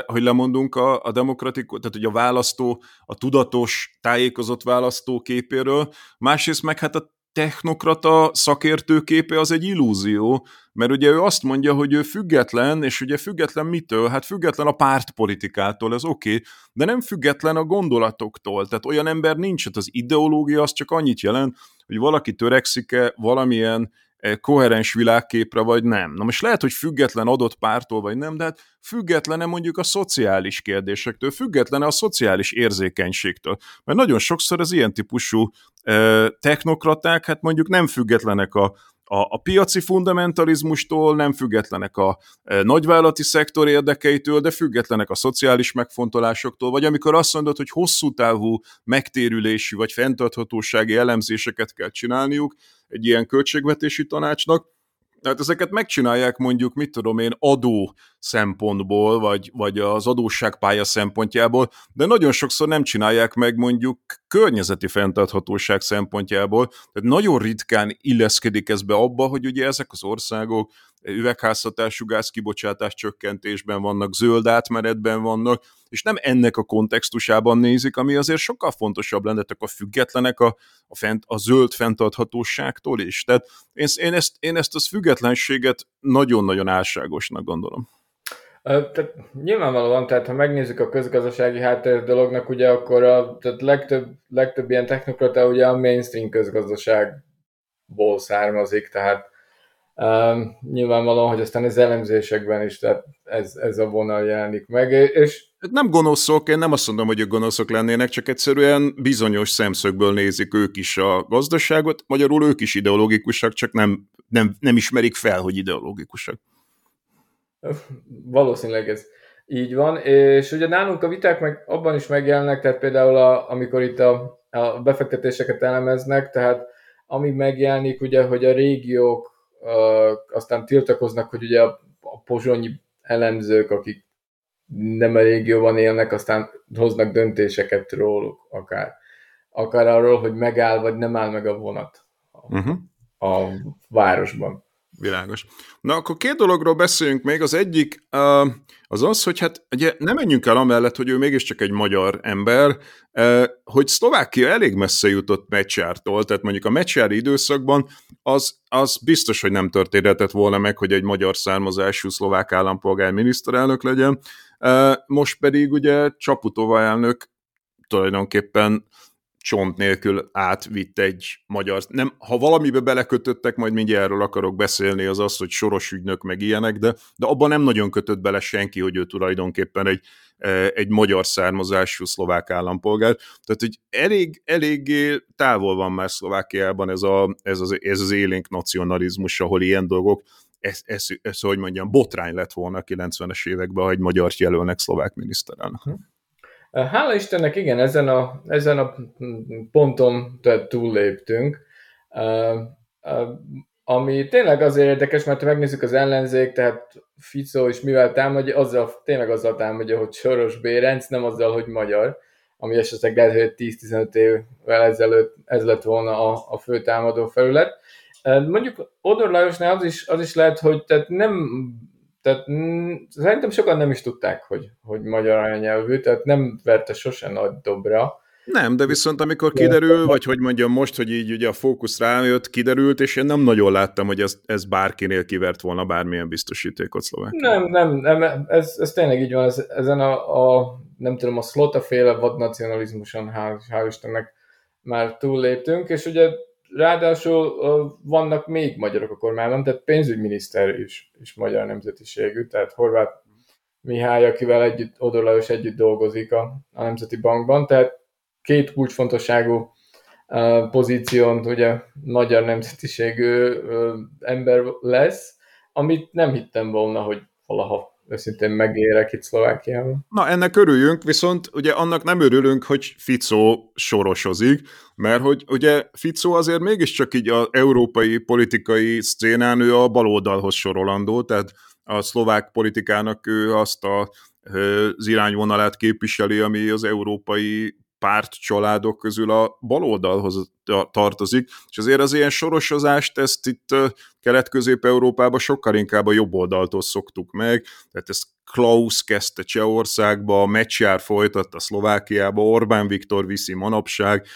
hogy 0.07 0.23
lemondunk 0.23 0.75
a, 0.75 1.03
a 1.03 1.13
demokratikus, 1.13 1.79
tehát 1.79 1.95
hogy 1.95 2.05
a 2.05 2.11
választó, 2.11 2.83
a 3.07 3.15
tudatos, 3.15 3.99
tájékozott 4.01 4.63
választó 4.63 5.21
képéről, 5.21 5.93
másrészt 6.19 6.63
meg 6.63 6.79
hát 6.79 6.95
a 6.95 7.15
technokrata 7.33 8.31
szakértőképe 8.33 9.41
az 9.41 9.51
egy 9.51 9.65
illúzió, 9.65 10.47
mert 10.73 10.91
ugye 10.91 11.09
ő 11.09 11.21
azt 11.21 11.43
mondja, 11.43 11.75
hogy 11.75 11.93
ő 11.93 12.03
független, 12.03 12.83
és 12.83 13.01
ugye 13.01 13.17
független 13.17 13.67
mitől? 13.67 14.09
Hát 14.09 14.25
független 14.25 14.67
a 14.67 14.73
pártpolitikától, 14.73 15.95
ez 15.95 16.05
oké, 16.05 16.35
okay, 16.35 16.45
de 16.73 16.85
nem 16.85 17.01
független 17.01 17.57
a 17.57 17.65
gondolatoktól, 17.65 18.67
tehát 18.69 18.87
olyan 18.87 19.07
ember 19.07 19.37
nincs, 19.37 19.65
hát 19.65 19.77
az 19.77 19.89
ideológia 19.91 20.63
az 20.63 20.73
csak 20.73 20.91
annyit 20.91 21.21
jelent, 21.21 21.57
hogy 21.87 21.99
valaki 21.99 22.33
törekszik-e 22.33 23.13
valamilyen 23.17 23.93
koherens 24.41 24.93
világképre, 24.93 25.61
vagy 25.61 25.85
nem. 25.85 26.13
Na 26.13 26.25
most 26.25 26.43
lehet, 26.43 26.61
hogy 26.61 26.73
független 26.73 27.27
adott 27.27 27.55
pártól, 27.55 28.01
vagy 28.01 28.17
nem, 28.17 28.37
de 28.37 28.45
hát 28.45 28.61
függetlene 28.81 29.47
mondjuk 29.47 29.79
a 29.79 29.83
szociális 29.83 30.61
kérdésektől, 30.61 31.31
függetlene 31.31 31.87
a 31.87 31.91
szociális 31.91 32.53
érzékenységtől. 32.53 33.57
Mert 33.85 33.99
nagyon 33.99 34.19
sokszor 34.19 34.61
az 34.61 34.73
ilyen 34.73 34.95
típusú 34.95 35.51
technokraták, 36.41 37.27
hát 37.27 37.43
mondjuk 37.43 37.69
nem 37.69 37.87
függetlenek 37.87 38.55
a, 38.55 38.75
a, 39.05 39.17
a 39.17 39.37
piaci 39.37 39.81
fundamentalizmustól, 39.81 41.17
nem 41.17 41.33
függetlenek 41.33 41.97
a 41.97 42.19
e, 42.45 42.63
nagyvállalati 42.63 43.23
szektor 43.23 43.69
érdekeitől, 43.69 44.41
de 44.41 44.51
függetlenek 44.51 45.11
a 45.11 45.15
szociális 45.15 45.73
megfontolásoktól, 45.73 46.71
vagy 46.71 46.85
amikor 46.85 47.15
azt 47.15 47.35
mondod, 47.35 47.57
hogy 47.57 47.69
hosszú 47.71 48.15
távú 48.15 48.61
megtérülési 48.85 49.75
vagy 49.75 49.93
fenntarthatósági 49.93 50.97
elemzéseket 50.97 51.75
kell 51.75 51.91
csinálniuk 51.91 52.55
egy 52.89 53.07
ilyen 53.07 53.27
költségvetési 53.27 54.07
tanácsnak, 54.07 54.71
tehát 55.23 55.41
ezeket 55.41 55.71
megcsinálják 55.71 56.37
mondjuk, 56.37 56.75
mit 56.75 56.91
tudom 56.91 57.19
én, 57.19 57.31
adó 57.39 57.95
szempontból, 58.19 59.21
vagy, 59.21 59.51
vagy 59.53 59.79
az 59.79 60.07
adósságpálya 60.07 60.85
szempontjából, 60.85 61.69
de 61.93 62.07
nagyon 62.07 62.33
sokszor 62.33 62.69
nem 62.69 62.83
csinálják 62.83 63.35
meg 63.35 63.57
mondjuk 63.57 64.01
környezeti 64.33 64.89
fenntarthatóság 64.89 65.81
szempontjából, 65.81 66.67
tehát 66.67 67.09
nagyon 67.09 67.39
ritkán 67.39 67.97
illeszkedik 68.01 68.69
ez 68.69 68.83
be 68.83 68.95
abba, 68.95 69.27
hogy 69.27 69.47
ugye 69.47 69.67
ezek 69.67 69.87
az 69.91 70.05
országok 70.05 70.73
üvegházhatású 71.03 72.05
gázkibocsátás 72.07 72.95
csökkentésben 72.95 73.83
vannak, 73.83 74.15
zöld 74.15 74.47
átmenetben 74.47 75.23
vannak, 75.23 75.65
és 75.89 76.03
nem 76.03 76.15
ennek 76.21 76.57
a 76.57 76.63
kontextusában 76.63 77.59
nézik, 77.59 77.97
ami 77.97 78.15
azért 78.15 78.39
sokkal 78.39 78.71
fontosabb 78.71 79.25
lenne, 79.25 79.45
a 79.59 79.67
függetlenek 79.67 80.41
a, 80.41 80.57
a, 80.87 80.97
fent, 80.97 81.25
a 81.27 81.37
zöld 81.37 81.73
fenntarthatóságtól 81.73 83.01
is. 83.01 83.25
Tehát 83.25 83.47
én, 83.73 83.87
én, 83.95 84.15
ezt, 84.15 84.37
én 84.39 84.57
ezt 84.57 84.75
az 84.75 84.89
függetlenséget 84.89 85.87
nagyon-nagyon 86.01 86.69
álságosnak 86.69 87.45
gondolom. 87.45 87.89
Tehát 88.63 89.15
nyilvánvalóan, 89.33 90.07
tehát 90.07 90.27
ha 90.27 90.33
megnézzük 90.33 90.81
a 90.81 90.89
közgazdasági 90.89 91.61
háttér 91.61 92.05
dolognak, 92.05 92.49
ugye 92.49 92.69
akkor 92.69 93.03
a 93.03 93.39
tehát 93.41 93.61
legtöbb, 93.63 94.09
legtöbb 94.29 94.71
ilyen 94.71 94.87
technokrata 94.87 95.47
ugye 95.47 95.67
a 95.67 95.77
mainstream 95.77 96.29
közgazdaságból 96.29 98.19
származik, 98.19 98.89
tehát 98.89 99.25
um, 99.95 100.57
nyilvánvalóan, 100.61 101.29
hogy 101.29 101.41
aztán 101.41 101.65
az 101.65 101.79
elemzésekben 101.79 102.63
is 102.63 102.79
tehát 102.79 103.05
ez, 103.25 103.57
ez 103.57 103.79
a 103.79 103.89
vonal 103.89 104.25
jelenik 104.25 104.67
meg, 104.67 104.91
és 104.93 105.51
nem 105.71 105.91
gonoszok, 105.91 106.49
én 106.49 106.59
nem 106.59 106.73
azt 106.73 106.87
mondom, 106.87 107.07
hogy 107.07 107.21
ők 107.21 107.29
gonoszok 107.29 107.71
lennének, 107.71 108.09
csak 108.09 108.29
egyszerűen 108.29 108.95
bizonyos 108.97 109.51
szemszögből 109.51 110.13
nézik 110.13 110.55
ők 110.55 110.77
is 110.77 110.97
a 110.97 111.27
gazdaságot, 111.29 112.05
magyarul 112.07 112.45
ők 112.45 112.61
is 112.61 112.75
ideológikusak, 112.75 113.53
csak 113.53 113.73
nem, 113.73 114.09
nem, 114.29 114.57
nem 114.61 114.77
ismerik 114.77 115.15
fel, 115.15 115.41
hogy 115.41 115.57
ideológikusak. 115.57 116.41
Valószínűleg 118.25 118.89
ez 118.89 119.07
így 119.47 119.75
van, 119.75 119.97
és 119.97 120.53
ugye 120.53 120.69
nálunk 120.69 121.03
a 121.03 121.09
viták 121.09 121.41
meg 121.41 121.63
abban 121.67 121.95
is 121.95 122.07
megjelennek, 122.07 122.61
tehát 122.61 122.79
például 122.79 123.17
a, 123.17 123.51
amikor 123.51 123.83
itt 123.83 123.99
a, 123.99 124.41
a 124.51 124.83
befektetéseket 124.83 125.63
elemeznek, 125.63 126.31
tehát 126.31 126.67
ami 127.07 127.31
megjelenik 127.31 128.01
ugye, 128.01 128.25
hogy 128.25 128.45
a 128.45 128.53
régiók 128.53 129.49
uh, 129.61 130.37
aztán 130.37 130.67
tiltakoznak, 130.67 131.31
hogy 131.31 131.43
ugye 131.43 131.63
a, 131.63 131.81
a 132.01 132.21
pozsonyi 132.21 132.81
elemzők, 133.01 133.71
akik 133.71 134.07
nem 134.75 135.15
a 135.15 135.21
régióban 135.21 135.79
élnek, 135.79 136.13
aztán 136.13 136.51
hoznak 136.77 137.13
döntéseket 137.13 137.93
róluk, 137.93 138.47
akár, 138.51 138.93
akár 139.51 139.87
arról, 139.87 140.21
hogy 140.21 140.35
megáll 140.35 140.79
vagy 140.79 140.97
nem 140.97 141.17
áll 141.17 141.31
meg 141.31 141.47
a 141.47 141.59
vonat 141.59 142.05
a, 142.31 142.57
uh-huh. 142.57 142.77
a 143.19 143.49
városban. 143.89 144.65
Világos. 144.99 145.45
Na 145.81 145.95
akkor 145.95 146.17
két 146.17 146.37
dologról 146.37 146.75
beszéljünk 146.75 147.23
még. 147.23 147.43
Az 147.43 147.55
egyik 147.55 148.07
az 148.89 149.03
az, 149.03 149.23
hogy 149.23 149.39
hát 149.39 149.67
ugye 149.71 149.95
nem 149.99 150.15
menjünk 150.15 150.47
el 150.47 150.57
amellett, 150.57 150.97
hogy 150.97 151.09
ő 151.09 151.19
mégiscsak 151.19 151.61
egy 151.61 151.71
magyar 151.71 152.19
ember, 152.23 152.77
hogy 153.65 153.87
Szlovákia 153.89 154.49
elég 154.49 154.75
messze 154.75 155.09
jutott 155.09 155.49
Mecsártól, 155.49 156.25
tehát 156.25 156.43
mondjuk 156.43 156.65
a 156.65 156.71
Mecsári 156.71 157.17
időszakban 157.17 157.89
az, 158.23 158.61
az 158.69 158.99
biztos, 159.05 159.41
hogy 159.41 159.51
nem 159.51 159.71
történhetett 159.71 160.31
volna 160.31 160.59
meg, 160.59 160.79
hogy 160.79 160.93
egy 160.93 161.03
magyar 161.03 161.37
származású 161.37 162.09
szlovák 162.09 162.53
állampolgár 162.53 163.13
miniszterelnök 163.13 163.83
legyen. 163.83 164.19
Most 165.07 165.39
pedig 165.39 165.73
ugye 165.73 166.11
Csaputova 166.17 166.81
elnök 166.81 167.31
tulajdonképpen 167.89 168.87
csont 169.43 169.77
nélkül 169.77 170.29
átvitt 170.33 170.99
egy 170.99 171.39
magyar... 171.47 171.83
Nem, 171.89 172.15
ha 172.19 172.39
valamibe 172.39 172.81
belekötöttek, 172.81 173.57
majd 173.57 173.73
mindjárt 173.73 174.05
erről 174.05 174.23
akarok 174.23 174.57
beszélni, 174.57 175.05
az 175.05 175.19
az, 175.19 175.37
hogy 175.37 175.51
soros 175.51 175.93
ügynök 175.93 176.23
meg 176.23 176.41
ilyenek, 176.41 176.79
de, 176.79 176.95
de 177.17 177.27
abban 177.27 177.49
nem 177.49 177.63
nagyon 177.63 177.91
kötött 177.91 178.21
bele 178.21 178.41
senki, 178.41 178.81
hogy 178.81 178.97
ő 178.97 179.05
tulajdonképpen 179.05 179.87
egy, 179.87 180.01
e, 180.39 180.71
egy 180.75 180.89
magyar 180.89 181.27
származású 181.27 182.05
szlovák 182.05 182.51
állampolgár. 182.51 183.17
Tehát, 183.17 183.61
hogy 183.61 183.79
elég, 183.91 184.43
eléggé 184.45 185.25
távol 185.37 185.77
van 185.77 185.93
már 185.93 186.11
Szlovákiában 186.11 186.91
ez, 186.91 187.03
a, 187.03 187.37
ez, 187.43 187.61
az, 187.61 187.79
ez 187.81 188.01
az 188.01 188.11
élénk 188.11 188.49
nacionalizmus, 188.49 189.41
ahol 189.41 189.63
ilyen 189.63 189.87
dolgok 189.87 190.23
ez, 190.63 190.81
ez, 190.85 191.07
ez, 191.23 191.41
hogy 191.41 191.59
mondjam, 191.59 191.91
botrány 191.91 192.35
lett 192.35 192.53
volna 192.53 192.79
a 192.79 192.83
90-es 192.83 193.49
években, 193.49 193.85
ha 193.85 193.91
egy 193.91 193.99
magyar 193.99 194.33
jelölnek 194.37 194.79
szlovák 194.79 195.15
miniszterelnök. 195.15 195.83
Hála 196.73 197.15
Istennek, 197.15 197.57
igen, 197.57 197.79
ezen 197.79 198.09
a, 198.09 198.43
ezen 198.47 198.79
a 198.79 198.95
ponton 199.71 200.41
túlléptünk, 200.69 201.61
ami 203.85 204.29
tényleg 204.29 204.63
azért 204.63 204.89
érdekes, 204.89 205.25
mert 205.25 205.41
ha 205.41 205.47
megnézzük 205.47 205.83
az 205.83 205.93
ellenzék, 205.93 206.53
tehát 206.53 207.03
Fico 207.19 207.69
is 207.69 207.81
mivel 207.81 208.13
támadja, 208.13 208.57
azzal, 208.57 208.91
tényleg 209.05 209.31
azzal 209.31 209.57
támadja, 209.57 209.99
hogy 209.99 210.13
Soros 210.13 210.61
Bérenc, 210.61 211.07
nem 211.07 211.25
azzal, 211.25 211.53
hogy 211.53 211.67
magyar, 211.67 212.19
ami 212.57 212.77
esetleg 212.77 213.17
lehet, 213.17 213.33
hogy 213.33 213.55
10-15 213.57 214.15
évvel 214.15 214.83
ezelőtt 214.83 215.35
ez 215.45 215.65
lett 215.65 215.83
volna 215.83 216.33
a, 216.33 216.45
a 216.49 216.59
fő 216.59 216.83
támadó 216.83 217.27
felület. 217.27 217.81
Mondjuk 218.23 218.93
Odor 219.01 219.31
Lajosnál 219.31 219.77
az 219.77 219.85
is, 219.85 220.09
az 220.09 220.21
is 220.21 220.35
lehet, 220.35 220.59
hogy 220.59 220.85
tehát 220.85 221.09
nem 221.09 221.49
tehát 222.23 222.45
szerintem 223.09 223.51
sokan 223.51 223.77
nem 223.77 223.91
is 223.91 224.01
tudták, 224.01 224.45
hogy, 224.45 224.71
hogy 224.83 225.03
magyar 225.03 225.39
anyanyelvű, 225.39 226.01
tehát 226.01 226.25
nem 226.25 226.61
verte 226.65 226.93
sose 226.93 227.29
nagy 227.29 227.53
dobra. 227.63 228.21
Nem, 228.45 228.77
de 228.77 228.87
viszont 228.87 229.21
amikor 229.21 229.53
kiderül, 229.53 230.07
vagy 230.07 230.25
hogy 230.25 230.39
mondjam 230.39 230.73
most, 230.73 230.97
hogy 230.97 231.11
így 231.11 231.33
ugye 231.33 231.49
a 231.49 231.53
fókusz 231.53 231.99
rájött, 231.99 232.51
kiderült, 232.51 233.01
és 233.01 233.17
én 233.17 233.25
nem 233.25 233.41
nagyon 233.41 233.73
láttam, 233.73 234.07
hogy 234.07 234.21
ez, 234.21 234.41
ez 234.47 234.65
bárkinél 234.65 235.25
kivert 235.25 235.61
volna 235.61 235.85
bármilyen 235.85 236.29
biztosítékot 236.29 237.03
szlovák. 237.03 237.33
Nem, 237.33 237.65
nem, 237.65 237.95
nem 237.95 238.45
ez, 238.49 238.77
ez 238.79 238.93
tényleg 238.93 239.21
így 239.21 239.33
van, 239.33 239.45
ez, 239.45 239.67
ezen 239.69 240.01
a, 240.01 240.59
a 240.59 240.79
nem 240.99 241.17
tudom, 241.17 241.37
a 241.37 241.43
szlota 241.43 241.81
féle 241.81 242.13
vadnacionalizmuson, 242.13 243.31
hál', 243.35 243.61
hál 243.71 243.87
Istennek 243.87 244.33
már 244.81 245.17
túlléptünk, 245.17 245.89
és 245.89 246.07
ugye 246.07 246.31
ráadásul 246.75 247.55
vannak 248.03 248.47
még 248.47 248.77
magyarok 248.77 249.11
a 249.11 249.17
kormányban, 249.17 249.65
tehát 249.65 249.85
pénzügyminiszter 249.85 250.79
is, 250.79 251.11
is 251.21 251.35
magyar 251.35 251.67
nemzetiségű, 251.67 252.47
tehát 252.47 252.73
Horváth 252.73 253.13
Mihály, 253.81 254.27
akivel 254.27 254.63
együtt, 254.63 254.95
Odor 254.99 255.45
együtt 255.49 255.77
dolgozik 255.77 256.33
a, 256.33 256.57
a 256.73 256.83
Nemzeti 256.83 257.17
Bankban, 257.17 257.67
tehát 257.67 258.01
két 258.43 258.73
kulcsfontosságú 258.73 259.73
uh, 260.27 260.71
pozíciónt 260.71 261.47
ugye 261.47 261.81
magyar 262.05 262.45
nemzetiségű 262.45 263.53
ember 264.21 264.63
lesz, 264.81 265.37
amit 265.73 266.13
nem 266.13 266.33
hittem 266.33 266.71
volna, 266.71 267.03
hogy 267.03 267.23
valaha 267.47 267.92
őszintén 268.09 268.51
megérek 268.51 269.13
itt 269.13 269.23
Szlovákiában. 269.23 270.07
Na, 270.09 270.29
ennek 270.29 270.57
örüljünk, 270.57 271.03
viszont 271.03 271.49
ugye 271.53 271.73
annak 271.73 272.03
nem 272.03 272.21
örülünk, 272.21 272.65
hogy 272.65 272.95
Fico 272.99 273.59
sorosozik, 273.75 274.61
mert 274.95 275.23
hogy 275.23 275.45
ugye 275.49 275.85
Fico 275.93 276.31
azért 276.31 276.61
mégiscsak 276.61 277.15
így 277.15 277.29
az 277.29 277.49
európai 277.51 278.19
politikai 278.19 279.03
szcénán 279.03 279.61
ő 279.61 279.77
a 279.77 279.89
baloldalhoz 279.89 280.55
sorolandó, 280.55 281.23
tehát 281.23 281.53
a 281.85 282.03
szlovák 282.03 282.51
politikának 282.53 283.27
ő 283.27 283.55
azt 283.55 283.85
a, 283.85 284.11
az 284.97 285.07
irányvonalát 285.07 285.77
képviseli, 285.77 286.39
ami 286.39 286.69
az 286.69 286.85
európai 286.85 287.77
párt 288.03 288.33
családok 288.33 288.99
közül 288.99 289.31
a 289.31 289.59
baloldalhoz 289.61 290.51
tartozik, 290.91 291.49
és 291.69 291.79
azért 291.79 292.01
az 292.01 292.13
ilyen 292.13 292.31
sorosozást 292.31 293.19
ezt 293.19 293.47
itt 293.47 293.75
Kelet-Közép-Európában 294.21 295.39
sokkal 295.39 295.75
inkább 295.75 296.07
a 296.07 296.13
jobb 296.13 296.35
oldaltól 296.35 296.83
szoktuk 296.83 297.33
meg, 297.33 297.65
tehát 297.91 298.09
ezt 298.09 298.27
Klaus 298.53 299.05
kezdte 299.05 299.43
Csehországba, 299.43 300.47
Mecsár 300.47 301.01
folytatta 301.01 301.61
Szlovákiába, 301.61 302.43
Orbán 302.43 302.89
Viktor 302.89 303.27
viszi 303.27 303.55
manapság, 303.55 304.27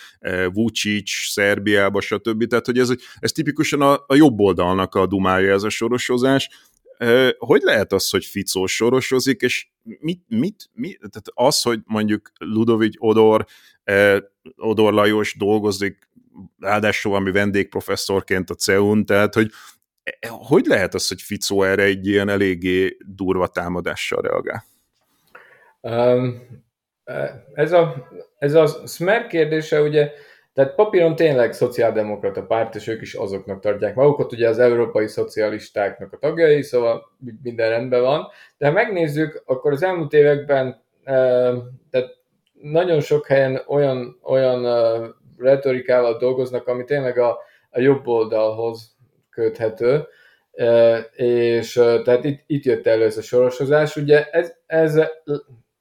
Vucic 0.52 1.10
Szerbiába, 1.10 2.00
stb. 2.00 2.46
Tehát, 2.46 2.66
hogy 2.66 2.78
ez, 2.78 2.92
ez 3.18 3.32
tipikusan 3.32 3.80
a, 3.80 4.04
a 4.06 4.14
jobb 4.14 4.40
oldalnak 4.40 4.94
a 4.94 5.06
dumája 5.06 5.52
ez 5.52 5.62
a 5.62 5.68
sorosozás, 5.68 6.48
hogy 7.38 7.62
lehet 7.62 7.92
az, 7.92 8.10
hogy 8.10 8.24
Ficó 8.24 8.66
sorosozik, 8.66 9.40
és 9.40 9.68
mit, 9.82 10.22
mit, 10.28 10.70
mit 10.72 10.98
tehát 10.98 11.30
az, 11.34 11.62
hogy 11.62 11.80
mondjuk 11.84 12.32
Ludovic 12.38 12.94
Odor, 12.98 13.46
Odor 14.56 14.92
Lajos 14.92 15.36
dolgozik, 15.36 16.08
ráadásul 16.58 17.12
valami 17.12 17.30
vendégprofesszorként 17.30 18.50
a 18.50 18.54
CEUN, 18.54 19.06
tehát 19.06 19.34
hogy 19.34 19.50
e, 20.02 20.28
hogy 20.28 20.66
lehet 20.66 20.94
az, 20.94 21.08
hogy 21.08 21.22
Ficó 21.22 21.62
erre 21.62 21.82
egy 21.82 22.06
ilyen 22.06 22.28
eléggé 22.28 22.96
durva 23.06 23.46
támadással 23.46 24.22
reagál? 24.22 24.64
Um, 25.80 26.42
ez 27.54 27.72
a, 27.72 28.08
ez 28.38 28.54
a 28.54 28.86
Smer 28.86 29.26
kérdése 29.26 29.82
ugye 29.82 30.10
tehát 30.56 30.74
papíron 30.74 31.16
tényleg 31.16 31.52
szociáldemokrata 31.52 32.46
párt, 32.46 32.74
és 32.74 32.86
ők 32.86 33.00
is 33.00 33.14
azoknak 33.14 33.60
tartják 33.60 33.94
magukat, 33.94 34.32
ugye 34.32 34.48
az 34.48 34.58
európai 34.58 35.06
szocialistáknak 35.06 36.12
a 36.12 36.18
tagjai, 36.18 36.62
szóval 36.62 37.12
minden 37.42 37.68
rendben 37.68 38.02
van. 38.02 38.26
De 38.58 38.66
ha 38.66 38.72
megnézzük, 38.72 39.42
akkor 39.46 39.72
az 39.72 39.82
elmúlt 39.82 40.12
években 40.12 40.82
tehát 41.90 42.16
nagyon 42.52 43.00
sok 43.00 43.26
helyen 43.26 43.62
olyan, 43.66 44.20
olyan 44.22 44.64
retorikával 45.38 46.18
dolgoznak, 46.18 46.66
ami 46.66 46.84
tényleg 46.84 47.18
a, 47.18 47.38
a 47.70 47.80
jobb 47.80 48.06
oldalhoz 48.06 48.96
köthető, 49.30 50.06
és 51.12 51.72
tehát 52.04 52.24
itt, 52.24 52.42
itt 52.46 52.64
jött 52.64 52.86
elő 52.86 53.04
ez 53.04 53.16
a 53.16 53.22
sorosozás. 53.22 53.96
Ugye 53.96 54.30
ez, 54.30 54.54
ez 54.66 55.00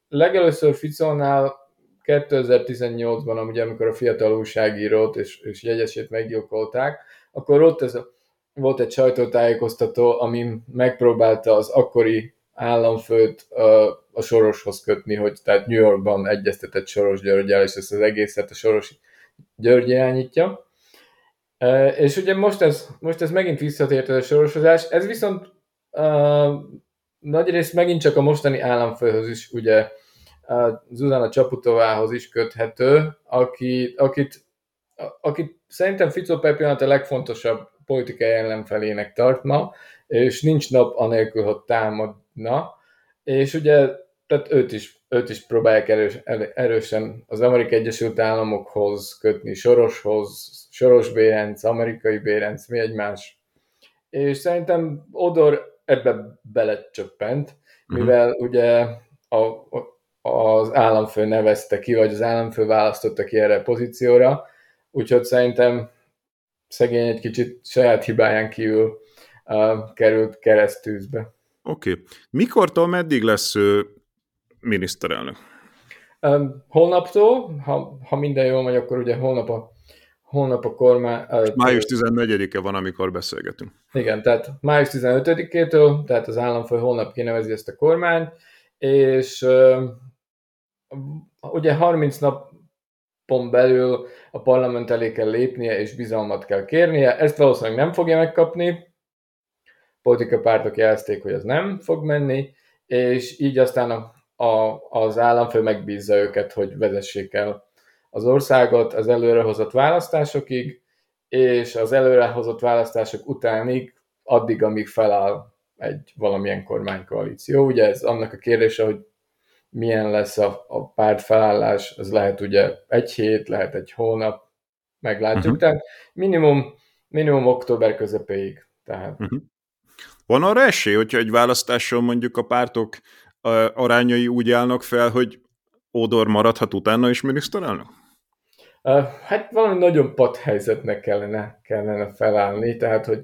legelőször 0.09 0.73
Ficónál 0.73 1.64
2018-ban, 2.05 3.47
ugye, 3.47 3.63
amikor 3.63 3.87
a 3.87 3.93
fiatal 3.93 4.37
újságírót 4.37 5.15
és, 5.15 5.39
és 5.39 5.63
jegyesét 5.63 6.09
meggyilkolták, 6.09 6.99
akkor 7.31 7.61
ott 7.61 7.81
ez 7.81 7.95
a, 7.95 8.13
volt 8.53 8.79
egy 8.79 8.91
sajtótájékoztató, 8.91 10.19
ami 10.19 10.55
megpróbálta 10.73 11.55
az 11.55 11.69
akkori 11.69 12.33
államfőt 12.53 13.41
a, 13.51 13.87
a 14.11 14.21
Soroshoz 14.21 14.83
kötni, 14.83 15.15
hogy 15.15 15.39
tehát 15.43 15.67
New 15.67 15.79
Yorkban 15.79 16.27
egyeztetett 16.27 16.87
Soros 16.87 17.21
Györgyel, 17.21 17.63
és 17.63 17.73
ezt 17.73 17.91
az 17.91 17.99
egészet 17.99 18.49
a 18.49 18.53
Soros 18.53 18.95
György 19.55 19.89
irányítja. 19.89 20.65
És 21.97 22.17
ugye 22.17 22.35
most 22.35 22.61
ez, 22.61 22.87
most 22.99 23.21
ez 23.21 23.31
megint 23.31 23.59
visszatért 23.59 24.09
ez 24.09 24.15
a 24.15 24.21
sorosozás, 24.21 24.89
ez 24.89 25.05
viszont 25.05 25.51
uh, 25.91 26.53
nagyrészt 27.19 27.73
megint 27.73 28.01
csak 28.01 28.15
a 28.15 28.21
mostani 28.21 28.59
államfőhöz 28.59 29.29
is 29.29 29.51
ugye 29.51 29.87
Zuzana 30.89 31.29
Csaputovához 31.29 32.11
is 32.11 32.29
köthető, 32.29 33.17
aki, 33.23 33.93
akit, 33.97 34.45
akit 35.21 35.59
szerintem 35.67 36.09
Fico 36.09 36.39
per 36.39 36.55
pillanat 36.55 36.81
a 36.81 36.87
legfontosabb 36.87 37.69
politikai 37.85 38.31
ellenfelének 38.31 39.13
tart 39.13 39.43
ma, 39.43 39.73
és 40.07 40.41
nincs 40.41 40.71
nap 40.71 40.97
anélkül, 40.97 41.43
hogy 41.43 41.59
támadna, 41.65 42.73
és 43.23 43.53
ugye 43.53 44.03
tehát 44.27 44.51
őt 44.51 44.71
is, 44.71 45.05
őt 45.09 45.29
is 45.29 45.45
próbálják 45.45 45.89
erős, 45.89 46.15
erősen 46.53 47.23
az 47.27 47.41
Amerikai 47.41 47.79
Egyesült 47.79 48.19
Államokhoz 48.19 49.17
kötni, 49.17 49.53
Soroshoz, 49.53 50.51
Soros 50.71 51.11
Bérenc, 51.11 51.63
amerikai 51.63 52.17
Bérenc, 52.17 52.67
mi 52.67 52.79
egymás. 52.79 53.39
És 54.09 54.37
szerintem 54.37 55.07
Odor 55.11 55.79
ebbe 55.85 56.39
belecsöppent, 56.41 57.55
mivel 57.87 58.29
uh-huh. 58.29 58.47
ugye 58.47 58.85
a, 59.27 59.37
a 59.45 59.94
az 60.25 60.73
államfő 60.73 61.25
nevezte 61.25 61.79
ki, 61.79 61.93
vagy 61.93 62.13
az 62.13 62.21
államfő 62.21 62.65
választotta 62.65 63.23
ki 63.23 63.37
erre 63.37 63.55
a 63.55 63.61
pozícióra, 63.61 64.45
úgyhogy 64.91 65.23
szerintem 65.23 65.89
szegény 66.67 67.07
egy 67.07 67.19
kicsit 67.19 67.65
saját 67.65 68.03
hibáján 68.03 68.49
kívül 68.49 68.97
uh, 69.45 69.93
került 69.93 70.39
keresztűzbe. 70.39 71.33
Oké. 71.63 71.91
Okay. 71.91 72.03
Mikortól 72.29 72.87
meddig 72.87 73.21
lesz 73.21 73.55
ő 73.55 73.85
miniszterelnök? 74.59 75.35
Um, 76.21 76.63
holnaptól, 76.67 77.57
ha, 77.65 77.97
ha 78.03 78.15
minden 78.15 78.45
jól 78.45 78.63
megy, 78.63 78.75
akkor 78.75 78.97
ugye 78.97 79.15
holnap 79.15 79.49
a, 79.49 79.71
holnap 80.21 80.65
a 80.65 80.75
kormány... 80.75 81.25
Uh, 81.29 81.55
május 81.55 81.85
14-e 81.87 82.59
van, 82.59 82.75
amikor 82.75 83.11
beszélgetünk. 83.11 83.71
Igen, 83.93 84.21
tehát 84.21 84.51
május 84.61 84.89
15-től, 84.91 86.05
tehát 86.05 86.27
az 86.27 86.37
államfő 86.37 86.77
holnap 86.77 87.13
kinevezi 87.13 87.51
ezt 87.51 87.67
a 87.67 87.75
kormányt, 87.75 88.33
és 88.77 89.41
uh, 89.41 89.83
ugye 91.39 91.73
30 91.73 92.17
napon 92.17 93.51
belül 93.51 94.07
a 94.31 94.41
parlament 94.41 94.91
elé 94.91 95.11
kell 95.11 95.29
lépnie, 95.29 95.79
és 95.79 95.95
bizalmat 95.95 96.45
kell 96.45 96.65
kérnie. 96.65 97.17
Ezt 97.17 97.37
valószínűleg 97.37 97.77
nem 97.77 97.93
fogja 97.93 98.17
megkapni. 98.17 98.93
Politikai 100.01 100.39
pártok 100.39 100.77
jelezték, 100.77 101.21
hogy 101.21 101.31
ez 101.31 101.43
nem 101.43 101.79
fog 101.79 102.03
menni, 102.03 102.53
és 102.85 103.39
így 103.39 103.57
aztán 103.57 103.91
a, 103.91 104.13
a, 104.45 104.79
az 104.89 105.17
államfő 105.17 105.61
megbízza 105.61 106.15
őket, 106.15 106.53
hogy 106.53 106.77
vezessék 106.77 107.33
el 107.33 107.65
az 108.09 108.25
országot 108.25 108.93
az 108.93 109.07
előrehozott 109.07 109.71
választásokig, 109.71 110.81
és 111.29 111.75
az 111.75 111.91
előrehozott 111.91 112.59
választások 112.59 113.27
utánig 113.27 113.93
addig, 114.23 114.63
amíg 114.63 114.87
feláll 114.87 115.53
egy 115.77 116.13
valamilyen 116.15 116.63
kormánykoalíció. 116.63 117.65
Ugye 117.65 117.87
ez 117.87 118.03
annak 118.03 118.33
a 118.33 118.37
kérdése, 118.37 118.83
hogy 118.83 119.05
milyen 119.75 120.09
lesz 120.09 120.37
a, 120.37 120.65
a 120.67 120.93
párt 120.93 121.21
felállás, 121.21 121.95
ez 121.97 122.11
lehet 122.11 122.41
ugye 122.41 122.73
egy 122.87 123.11
hét, 123.11 123.47
lehet 123.47 123.75
egy 123.75 123.91
hónap, 123.91 124.43
meglátjuk, 124.99 125.43
uh-huh. 125.43 125.57
tehát 125.57 125.83
minimum, 126.13 126.73
minimum 127.07 127.47
október 127.47 127.95
közepéig. 127.95 128.65
Tehát. 128.83 129.19
Uh-huh. 129.19 129.41
Van 130.25 130.43
arra 130.43 130.61
esély, 130.61 130.93
hogyha 130.95 131.17
egy 131.17 131.31
választáson 131.31 132.03
mondjuk 132.03 132.37
a 132.37 132.45
pártok 132.45 132.97
arányai 133.73 134.27
úgy 134.27 134.51
állnak 134.51 134.83
fel, 134.83 135.09
hogy 135.09 135.39
Ódor 135.93 136.27
maradhat 136.27 136.73
utána 136.73 137.09
is 137.09 137.21
miniszterelnök? 137.21 137.87
Hát 139.23 139.51
valami 139.51 139.77
nagyon 139.77 140.15
pat 140.15 140.37
helyzetnek 140.37 140.99
kellene, 140.99 141.59
kellene 141.63 142.13
felállni, 142.13 142.77
tehát 142.77 143.05
hogy 143.05 143.19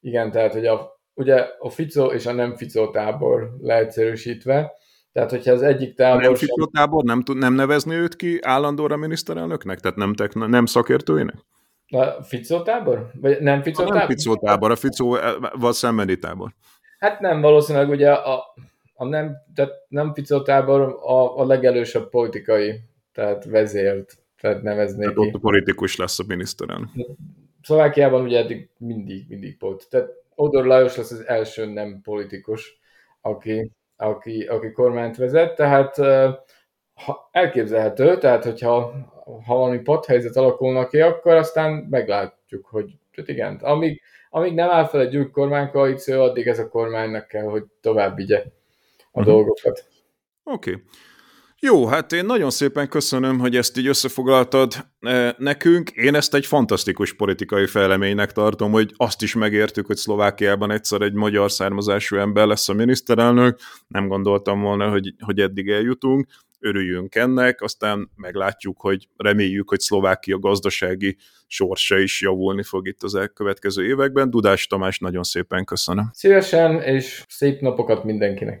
igen, 0.00 0.30
tehát 0.30 0.52
hogy 0.52 0.66
a, 0.66 1.00
ugye 1.14 1.46
a 1.58 1.70
Fico 1.70 2.06
és 2.06 2.26
a 2.26 2.32
nem 2.32 2.56
Fico 2.56 2.90
tábor 2.90 3.56
leegyszerűsítve, 3.60 4.72
tehát, 5.16 5.30
hogyha 5.30 5.52
az 5.52 5.62
egyik 5.62 5.94
tábor... 5.94 6.22
Nem 6.22 6.68
tábor 6.72 7.04
nem, 7.04 7.22
tud, 7.22 7.36
nem 7.36 7.54
nevezni 7.54 7.94
őt 7.94 8.16
ki 8.16 8.38
állandóra 8.42 8.96
miniszterelnöknek? 8.96 9.80
Tehát 9.80 9.96
nem, 9.96 10.14
tek, 10.14 10.34
nem 10.34 10.66
szakértőinek? 10.66 11.34
A 11.88 12.22
Ficó 12.22 12.62
tábor? 12.62 13.10
Vagy 13.20 13.40
nem 13.40 13.62
Ficó 13.62 13.82
a 13.82 13.86
tábor? 13.86 13.98
Nem 13.98 14.16
Ficó 14.16 14.36
tábor, 14.36 14.70
a 14.70 14.76
Ficóval 14.76 15.72
szembeni 15.72 16.18
tábor. 16.18 16.54
Hát 16.98 17.20
nem, 17.20 17.40
valószínűleg 17.40 17.88
ugye 17.88 18.12
a, 18.12 18.44
a 18.94 19.04
nem, 19.04 19.36
tehát 19.54 19.72
nem 19.88 20.14
Ficó 20.14 20.42
tábor 20.42 20.80
a, 21.02 21.38
a 21.38 21.46
legelősebb 21.46 22.08
politikai, 22.08 22.80
tehát 23.12 23.44
vezért, 23.44 24.18
tehát 24.40 24.62
neveznék 24.62 25.00
tehát 25.00 25.18
ott 25.18 25.34
a 25.34 25.38
politikus 25.38 25.96
lesz 25.96 26.18
a 26.18 26.24
miniszterelnök. 26.26 26.88
Szlovákiában 27.62 28.22
ugye 28.22 28.38
eddig 28.38 28.68
mindig, 28.78 29.24
mindig 29.28 29.56
volt. 29.58 29.86
Tehát 29.90 30.08
Odor 30.34 30.64
Lajos 30.64 30.96
lesz 30.96 31.10
az 31.10 31.26
első 31.26 31.72
nem 31.72 32.00
politikus, 32.02 32.78
aki, 33.20 33.70
aki, 33.96 34.46
aki 34.46 34.72
kormányt 34.72 35.16
vezet, 35.16 35.54
tehát 35.54 35.96
ha 37.04 37.28
elképzelhető, 37.32 38.18
tehát 38.18 38.44
hogyha 38.44 38.92
ha 39.24 39.54
valami 39.54 39.78
padhelyzet 39.78 40.36
alakulnak 40.36 40.88
ki, 40.88 41.00
akkor 41.00 41.34
aztán 41.34 41.72
meglátjuk, 41.72 42.66
hogy 42.66 42.98
tehát 43.14 43.30
igen, 43.30 43.56
amíg, 43.56 44.02
amíg 44.30 44.54
nem 44.54 44.70
áll 44.70 44.84
fel 44.84 45.00
egy 45.00 45.16
új 45.16 45.30
kormánykoalíció, 45.30 46.22
addig 46.22 46.46
ez 46.46 46.58
a 46.58 46.68
kormánynak 46.68 47.26
kell, 47.26 47.44
hogy 47.44 47.64
tovább 47.80 48.16
vigye 48.16 48.38
a 48.38 48.44
uh-huh. 49.12 49.24
dolgokat. 49.24 49.84
Oké. 50.44 50.70
Okay. 50.70 50.82
Jó, 51.60 51.86
hát 51.86 52.12
én 52.12 52.24
nagyon 52.24 52.50
szépen 52.50 52.88
köszönöm, 52.88 53.38
hogy 53.38 53.56
ezt 53.56 53.78
így 53.78 53.86
összefoglaltad 53.86 54.74
nekünk. 55.38 55.90
Én 55.90 56.14
ezt 56.14 56.34
egy 56.34 56.46
fantasztikus 56.46 57.14
politikai 57.14 57.66
fejleménynek 57.66 58.32
tartom, 58.32 58.72
hogy 58.72 58.92
azt 58.96 59.22
is 59.22 59.34
megértük, 59.34 59.86
hogy 59.86 59.96
Szlovákiában 59.96 60.70
egyszer 60.70 61.00
egy 61.00 61.12
magyar 61.12 61.50
származású 61.50 62.16
ember 62.16 62.46
lesz 62.46 62.68
a 62.68 62.72
miniszterelnök. 62.72 63.58
Nem 63.88 64.08
gondoltam 64.08 64.60
volna, 64.60 64.90
hogy, 64.90 65.14
hogy 65.24 65.40
eddig 65.40 65.68
eljutunk. 65.68 66.26
Örüljünk 66.60 67.14
ennek, 67.14 67.62
aztán 67.62 68.10
meglátjuk, 68.16 68.80
hogy 68.80 69.08
reméljük, 69.16 69.68
hogy 69.68 69.80
Szlovákia 69.80 70.38
gazdasági 70.38 71.16
sorsa 71.46 71.98
is 71.98 72.20
javulni 72.20 72.62
fog 72.62 72.88
itt 72.88 73.02
az 73.02 73.14
elkövetkező 73.14 73.86
években. 73.86 74.30
Dudás 74.30 74.66
Tamás, 74.66 74.98
nagyon 74.98 75.22
szépen 75.22 75.64
köszönöm. 75.64 76.10
Szívesen, 76.12 76.80
és 76.80 77.24
szép 77.28 77.60
napokat 77.60 78.04
mindenkinek! 78.04 78.60